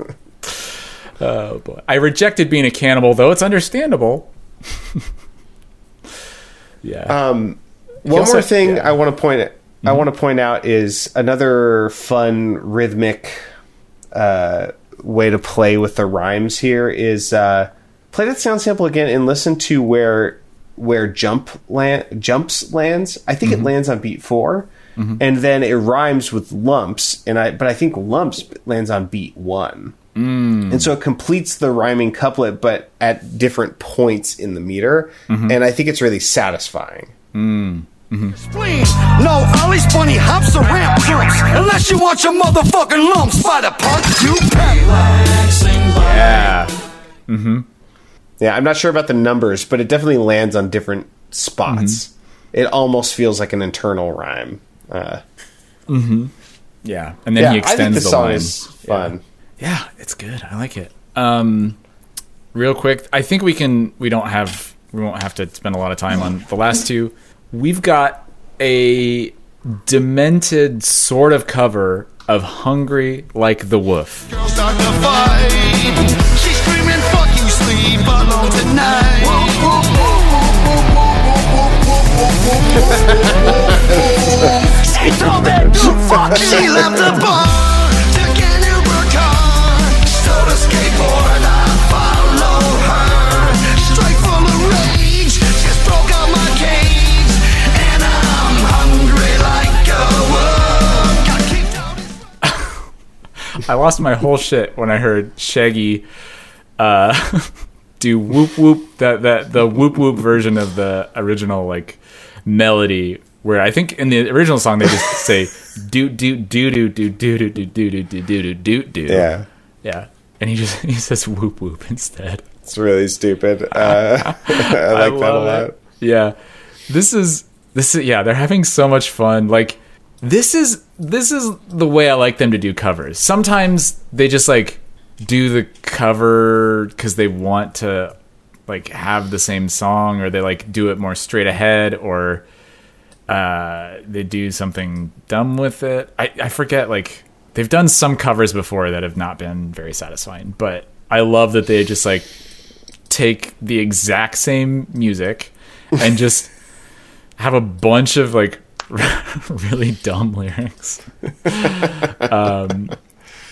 [1.21, 4.29] oh boy, I rejected being a cannibal, though it's understandable.
[6.83, 7.03] yeah.
[7.03, 7.59] Um,
[8.03, 8.87] One also- more thing yeah.
[8.87, 9.49] I want to point
[9.85, 13.31] I want to point out is another fun rhythmic
[14.11, 17.71] uh, way to play with the rhymes here is uh,
[18.11, 20.39] play that sound sample again and listen to where
[20.75, 23.17] where jump land jumps lands.
[23.27, 23.65] I think it mm-hmm.
[23.65, 25.17] lands on beat 4 mm-hmm.
[25.19, 29.35] and then it rhymes with lumps and I but I think lumps lands on beat
[29.35, 29.93] one.
[30.15, 30.71] Mm.
[30.71, 35.11] And so it completes the rhyming couplet, but at different points in the meter.
[35.27, 35.51] Mm-hmm.
[35.51, 37.13] And I think it's really satisfying.
[37.33, 37.85] Mm.
[38.35, 38.83] Spleen.
[39.21, 41.39] No, Ollies bunny hops or ramp jumps.
[41.55, 44.68] Unless you want your motherfucking lumps by the park you pay.
[47.29, 47.61] Yeah.
[48.39, 52.15] Yeah, I'm not sure about the numbers, but it definitely lands on different spots.
[52.53, 54.61] It almost feels like an internal rhyme.
[54.89, 55.19] Uh,
[56.83, 57.13] Yeah.
[57.25, 58.35] And then yeah, he I think extends the the song line.
[58.35, 59.21] is fun.
[59.59, 60.41] Yeah, it's good.
[60.49, 60.91] I like it.
[61.17, 61.77] Um,
[62.53, 63.91] real quick, I think we can.
[63.99, 64.73] We don't have.
[64.93, 67.13] We won't have to spend a lot of time on the last two.
[67.51, 68.27] We've got
[68.61, 69.33] a
[69.85, 74.27] demented sort of cover of "Hungry Like the Wolf."
[77.79, 79.25] leave alone tonight.
[84.89, 85.69] she told that
[86.37, 87.45] she left the bar.
[103.69, 106.05] I lost my whole shit when I heard Shaggy
[106.79, 107.13] uh,
[107.99, 111.99] do whoop whoop that that the whoop whoop version of the original like
[112.45, 113.21] melody.
[113.41, 115.47] Where I think in the original song they just say
[115.89, 119.01] do do do do do do do do do do do do do do.
[119.01, 119.45] Yeah,
[119.83, 120.07] Yeah.
[120.41, 122.43] And he just he says whoop whoop instead.
[122.61, 123.63] it's really stupid.
[123.71, 125.63] Uh, I like that a lot.
[125.69, 125.79] it.
[125.99, 126.33] Yeah.
[126.89, 129.47] This is this is yeah, they're having so much fun.
[129.47, 129.79] Like
[130.21, 133.19] this is this is the way I like them to do covers.
[133.19, 134.79] Sometimes they just like
[135.25, 138.15] do the cover cuz they want to
[138.67, 142.45] like have the same song or they like do it more straight ahead or
[143.27, 146.13] uh they do something dumb with it.
[146.17, 150.53] I I forget like they've done some covers before that have not been very satisfying,
[150.57, 152.23] but I love that they just like
[153.09, 155.51] take the exact same music
[155.91, 156.49] and just
[157.35, 158.59] have a bunch of like
[159.49, 161.01] really dumb lyrics.
[162.21, 162.89] um,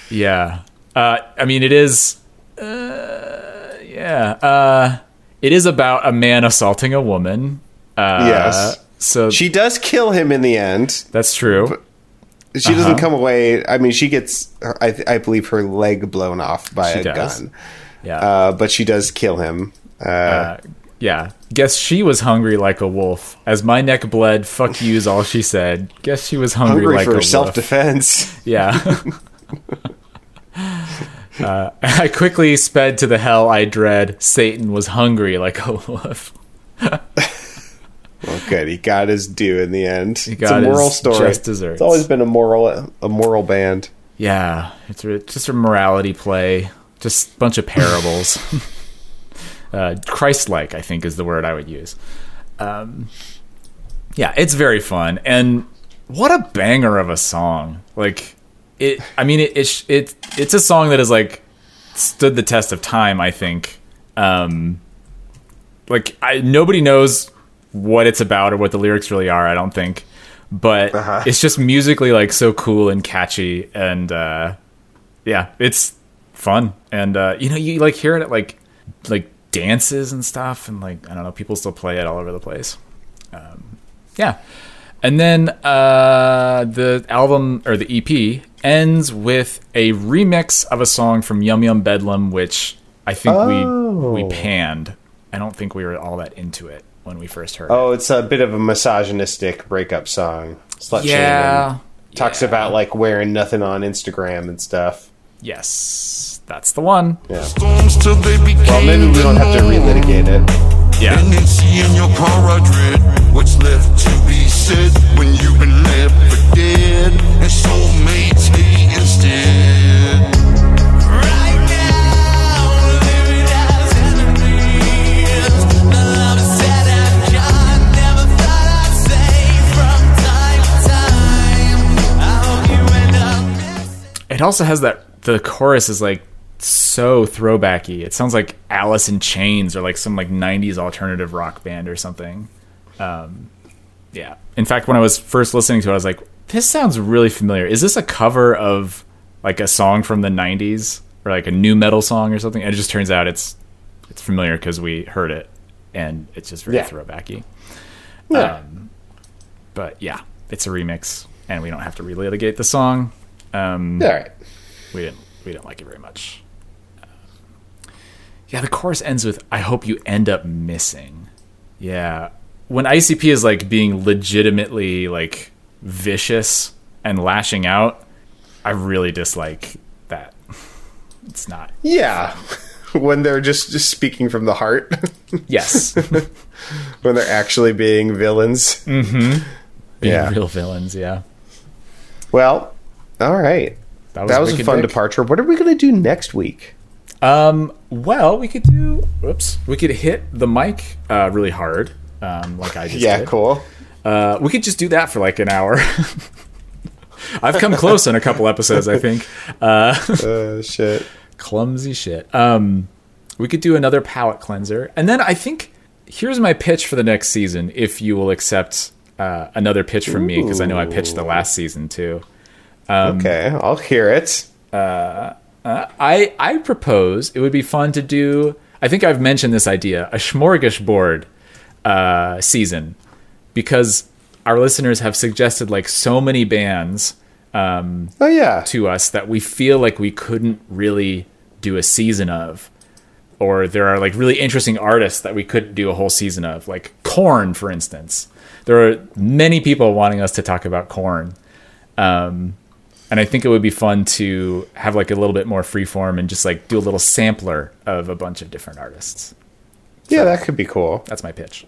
[0.09, 0.61] yeah.
[0.97, 2.17] Uh, I mean, it is.
[2.57, 4.31] Uh, yeah.
[4.41, 4.97] Uh,
[5.41, 7.59] it is about a man assaulting a woman.
[7.95, 8.77] Uh, Yes.
[8.99, 11.05] So She does kill him in the end.
[11.11, 11.81] that's true.
[12.55, 12.77] She Uh-huh.
[12.81, 13.63] doesn't come away.
[13.67, 14.49] I mean, she gets,
[14.81, 17.41] I, I believe, her leg blown off by She a does.
[17.41, 17.51] gun.
[18.03, 18.17] Yeah.
[18.19, 19.73] Uh, but she does kill him.
[20.03, 20.57] Uh,
[20.99, 21.29] yeah.
[21.53, 23.37] Guess she was hungry like a wolf.
[23.45, 25.93] As my neck bled, fuck you is all she said.
[26.01, 27.25] Guess she was hungry, hungry like a for wolf.
[27.25, 28.33] self defense.
[28.45, 28.73] Yeah.
[31.39, 34.21] uh, I quickly sped to the hell I dread.
[34.21, 36.33] Satan was hungry like a wolf.
[38.23, 38.67] Well, good.
[38.67, 40.19] He got his due in the end.
[40.19, 41.29] He got it's a moral story.
[41.29, 43.89] It's always been a moral, a moral band.
[44.17, 46.71] Yeah, it's a, just a morality play.
[46.99, 48.37] Just a bunch of parables.
[49.73, 51.95] uh, Christ-like, I think, is the word I would use.
[52.57, 53.09] Um,
[54.15, 55.67] yeah, it's very fun, and
[56.07, 57.83] what a banger of a song!
[57.95, 58.35] Like
[58.79, 58.99] it.
[59.17, 61.41] I mean, it, it, it it's a song that has like
[61.93, 63.19] stood the test of time.
[63.21, 63.79] I think.
[64.15, 64.81] Um,
[65.89, 67.31] like I, nobody knows
[67.71, 69.47] what it's about or what the lyrics really are.
[69.47, 70.05] I don't think,
[70.51, 70.91] but
[71.27, 74.55] it's just musically like so cool and catchy, and uh,
[75.25, 75.95] yeah, it's
[76.33, 76.73] fun.
[76.91, 78.57] And uh, you know, you like hear it at like
[79.09, 82.31] like dances and stuff, and like I don't know, people still play it all over
[82.31, 82.77] the place.
[83.33, 83.77] Um,
[84.17, 84.39] yeah,
[85.03, 91.21] and then uh, the album or the EP ends with a remix of a song
[91.21, 94.95] from Yum Yum Bedlam, which I think we we panned.
[95.31, 97.73] I don't think we were all that into it when we first heard it.
[97.73, 100.59] Oh, it's a bit of a misogynistic breakup song.
[100.71, 101.81] Slut Yeah, shaming.
[102.15, 105.09] Talks about like wearing nothing on Instagram and stuff.
[105.41, 107.17] Yes, that's the one.
[107.43, 110.67] Storms till they became Well, maybe we don't have to relitigate it.
[110.99, 111.21] Yeah
[114.67, 120.33] said when you've been left for dead and soulmates hate instead.
[134.29, 136.21] It also has that the chorus is like
[136.59, 138.01] so throwbacky.
[138.01, 141.95] It sounds like Alice in Chains or like some like '90s alternative rock band or
[141.95, 142.49] something.
[142.99, 143.49] Um,
[144.17, 144.35] yeah.
[144.55, 147.29] In fact, when I was first listening to it, I was like, "This sounds really
[147.29, 147.65] familiar.
[147.65, 149.05] Is this a cover of
[149.43, 152.73] like a song from the '90s or like a nu metal song or something?" And
[152.73, 153.55] it just turns out it's
[154.09, 155.49] it's familiar because we heard it,
[155.93, 156.87] and it's just very Yeah.
[156.87, 157.43] throwbacky.
[158.29, 158.55] Yeah.
[158.57, 158.89] Um,
[159.73, 163.11] but yeah, it's a remix, and we don't have to relitigate the song.
[163.53, 164.31] Um, All right.
[164.93, 166.43] we didn't we didn't like it very much.
[167.03, 167.09] Um,
[168.49, 171.27] yeah, the chorus ends with "I hope you end up missing."
[171.79, 172.29] Yeah,
[172.67, 175.51] when ICP is like being legitimately like
[175.81, 178.03] vicious and lashing out,
[178.65, 179.75] I really dislike
[180.09, 180.33] that.
[181.29, 181.71] It's not.
[181.81, 182.37] Yeah.
[182.93, 184.93] when they're just, just speaking from the heart,
[185.47, 185.93] Yes,
[187.01, 188.85] when they're actually being villains.
[188.85, 189.43] Mm-hmm.
[189.99, 190.29] Being Yeah.
[190.29, 190.95] real villains.
[190.95, 191.23] Yeah,
[192.31, 192.73] Well,
[193.19, 193.77] all right.
[194.15, 194.87] was That was a fun Dick.
[194.87, 195.23] departure.
[195.23, 196.75] What are we going to do next week?
[197.21, 199.03] Um, well, we could do.
[199.21, 201.91] Whoops, we could hit the mic uh, really hard,
[202.21, 203.27] um, like I just Yeah, did.
[203.27, 203.61] cool.
[204.05, 205.77] Uh, we could just do that for like an hour.
[207.41, 209.27] I've come close in a couple episodes, I think.
[209.61, 211.05] Uh, uh, shit.
[211.37, 212.33] Clumsy shit.
[212.33, 212.87] Um,
[213.37, 215.71] we could do another palate cleanser, and then I think
[216.05, 217.71] here's my pitch for the next season.
[217.75, 221.23] If you will accept uh, another pitch from me, because I know I pitched the
[221.23, 222.21] last season too.
[222.89, 224.47] Um, okay, I'll hear it.
[224.73, 225.33] uh
[225.65, 228.55] I I propose it would be fun to do.
[228.81, 231.25] I think I've mentioned this idea a smorgasbord
[231.87, 232.95] uh, season.
[233.53, 234.09] Because
[234.45, 237.15] our listeners have suggested like so many bands
[237.53, 238.61] Oh, yeah.
[238.67, 241.25] to us that we feel like we couldn't really
[241.61, 242.69] do a season of.
[243.39, 246.67] Or there are like really interesting artists that we couldn't do a whole season of.
[246.67, 248.27] Like Korn for instance.
[248.65, 251.33] There are many people wanting us to talk about Korn
[251.97, 252.53] um,
[253.09, 255.85] and i think it would be fun to have like a little bit more free
[255.85, 259.33] form and just like do a little sampler of a bunch of different artists.
[260.09, 261.03] Yeah, that could be cool.
[261.07, 261.65] that's my pitch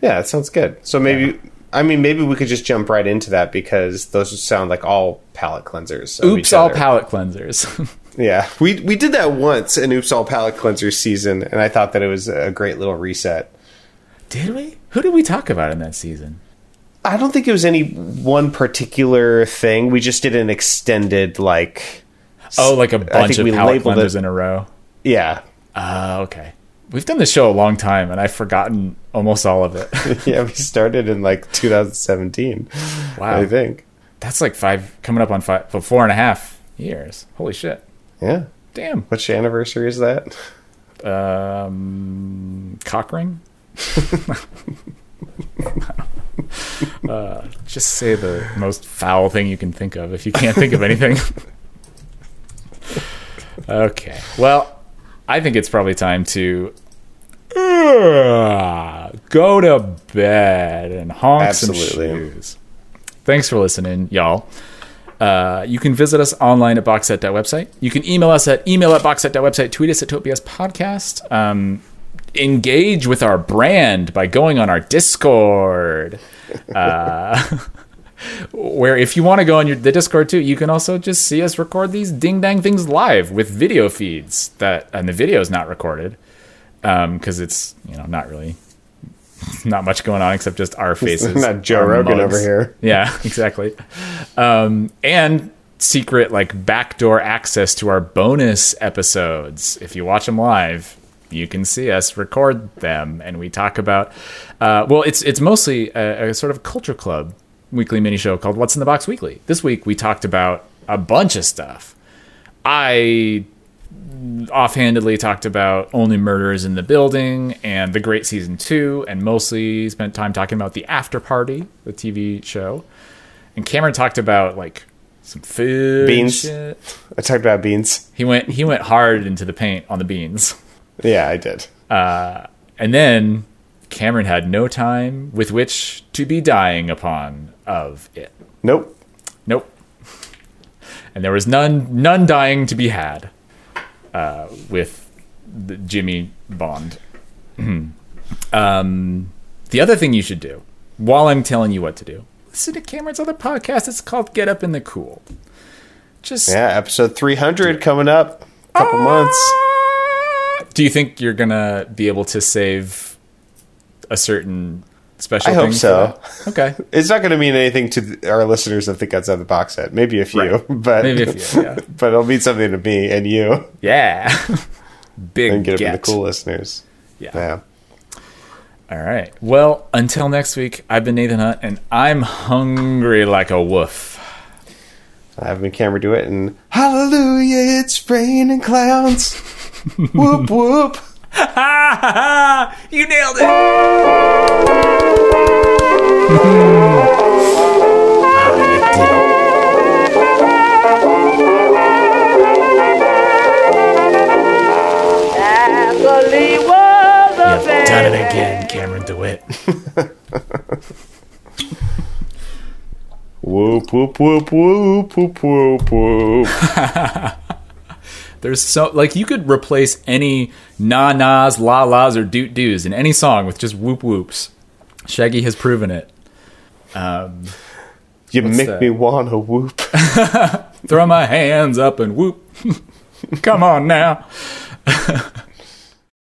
[0.00, 0.78] Yeah, that sounds good.
[0.86, 1.38] So maybe,
[1.72, 5.20] I mean, maybe we could just jump right into that because those sound like all
[5.34, 6.22] palate cleansers.
[6.24, 7.66] oops all palate cleansers
[8.18, 11.92] Yeah, we we did that once in Oops All Palate Cleanser season, and I thought
[11.92, 13.48] that it was a great little reset.
[14.28, 16.40] did we who did we talk about in that season
[17.04, 19.90] I don't think it was any one particular thing.
[19.90, 22.02] We just did an extended like.
[22.58, 24.66] oh like a bunch of labeled cleansers it- in a row
[25.04, 25.42] Yeah,
[25.76, 26.54] Uh, okay.
[26.90, 29.88] We've done this show a long time, and I've forgotten almost all of it.
[30.26, 30.44] yeah.
[30.44, 32.68] We started in like 2017.
[33.18, 33.84] Wow, I think.
[34.20, 37.26] that's like five, coming up on five, for four and a half years.
[37.36, 37.84] Holy shit!
[38.22, 38.44] Yeah.
[38.74, 39.02] Damn.
[39.02, 40.36] Which anniversary is that?
[41.04, 43.40] Um, cock ring.
[47.08, 50.72] uh, just say the most foul thing you can think of if you can't think
[50.72, 51.16] of anything.
[53.68, 54.20] okay.
[54.38, 54.77] Well,
[55.28, 56.74] I think it's probably time to
[57.54, 61.84] uh, go to bed and honk Absolutely.
[61.86, 62.58] some shoes.
[63.24, 64.48] Thanks for listening, y'all.
[65.20, 67.68] Uh, you can visit us online at boxset.website.
[67.80, 71.30] You can email us at email at boxset.website, tweet us at Topias Podcast.
[71.30, 71.82] Um,
[72.34, 76.18] engage with our brand by going on our Discord.
[76.74, 77.58] Uh,
[78.52, 81.22] where if you want to go on your, the Discord too, you can also just
[81.22, 85.40] see us record these ding dang things live with video feeds that, and the video
[85.40, 86.16] is not recorded
[86.80, 88.56] because it's you know not really
[89.64, 91.34] not much going on except just our faces.
[91.34, 92.34] Not Joe Rogan mugs.
[92.34, 92.76] over here.
[92.80, 93.74] Yeah, exactly.
[94.36, 99.76] Um, and secret like backdoor access to our bonus episodes.
[99.80, 100.96] If you watch them live,
[101.30, 104.12] you can see us record them, and we talk about.
[104.60, 107.34] Uh, well, it's it's mostly a, a sort of culture club
[107.72, 110.98] weekly mini show called "What's in the Box Weekly." This week we talked about a
[110.98, 111.94] bunch of stuff.
[112.64, 113.44] I
[114.50, 119.88] offhandedly talked about only murders in the building and the great season two and mostly
[119.88, 122.84] spent time talking about the after party the tv show
[123.56, 124.84] and cameron talked about like
[125.22, 126.40] some food Beans.
[126.40, 126.78] shit.
[127.16, 128.10] I talked about beans.
[128.14, 130.54] he went he went hard into the paint on the beans
[131.02, 131.66] Yeah, I did.
[131.88, 132.46] Uh,
[132.78, 133.44] and then
[133.88, 138.96] cameron had no time with which to be dying upon of it Nope.
[139.46, 139.70] Nope.
[141.14, 143.30] And there was none none dying to be had
[144.12, 145.10] uh, with
[145.46, 146.98] the Jimmy Bond.
[148.52, 149.32] um,
[149.70, 150.62] the other thing you should do,
[150.96, 153.88] while I'm telling you what to do, listen to Cameron's other podcast.
[153.88, 155.22] It's called Get Up in the Cool.
[156.22, 158.44] Just Yeah, episode 300 coming up.
[158.74, 159.52] A Couple months.
[160.74, 163.16] do you think you're gonna be able to save
[164.10, 164.84] a certain
[165.18, 166.20] special I hope so.
[166.46, 166.74] Okay.
[166.92, 169.92] It's not going to mean anything to our listeners that think outside the box set.
[169.92, 170.64] Maybe a few, Right.
[170.68, 171.78] but Maybe a few, yeah.
[171.96, 174.32] but it'll mean something to me and you, Yeah.
[175.34, 175.92] Big and get get.
[175.92, 176.84] the cool listeners.
[177.18, 177.30] Yeah.
[177.34, 177.60] Yeah.
[178.90, 179.32] All right.
[179.42, 184.14] Well, until next week, I've been Nathan Hunt, and I'm hungry like a wolf.
[185.38, 189.34] I've been Cameron DeWitt, and hallelujah, it's raining clowns.
[190.14, 190.96] whoop whoop.
[192.90, 193.48] you nailed it.
[207.68, 209.42] You've done it again, Cameron DeWitt.
[213.40, 217.38] Whoop whoop whoop whoop whoop whoop whoop.
[218.40, 222.92] There's so like you could replace any na nas, la las, or doot doos in
[222.92, 224.50] any song with just whoop whoops.
[225.06, 226.10] Shaggy has proven it.
[226.94, 227.44] Um,
[228.30, 228.80] you make that?
[228.80, 229.76] me wanna whoop.
[230.86, 232.44] Throw my hands up and whoop.
[233.42, 234.26] Come on now.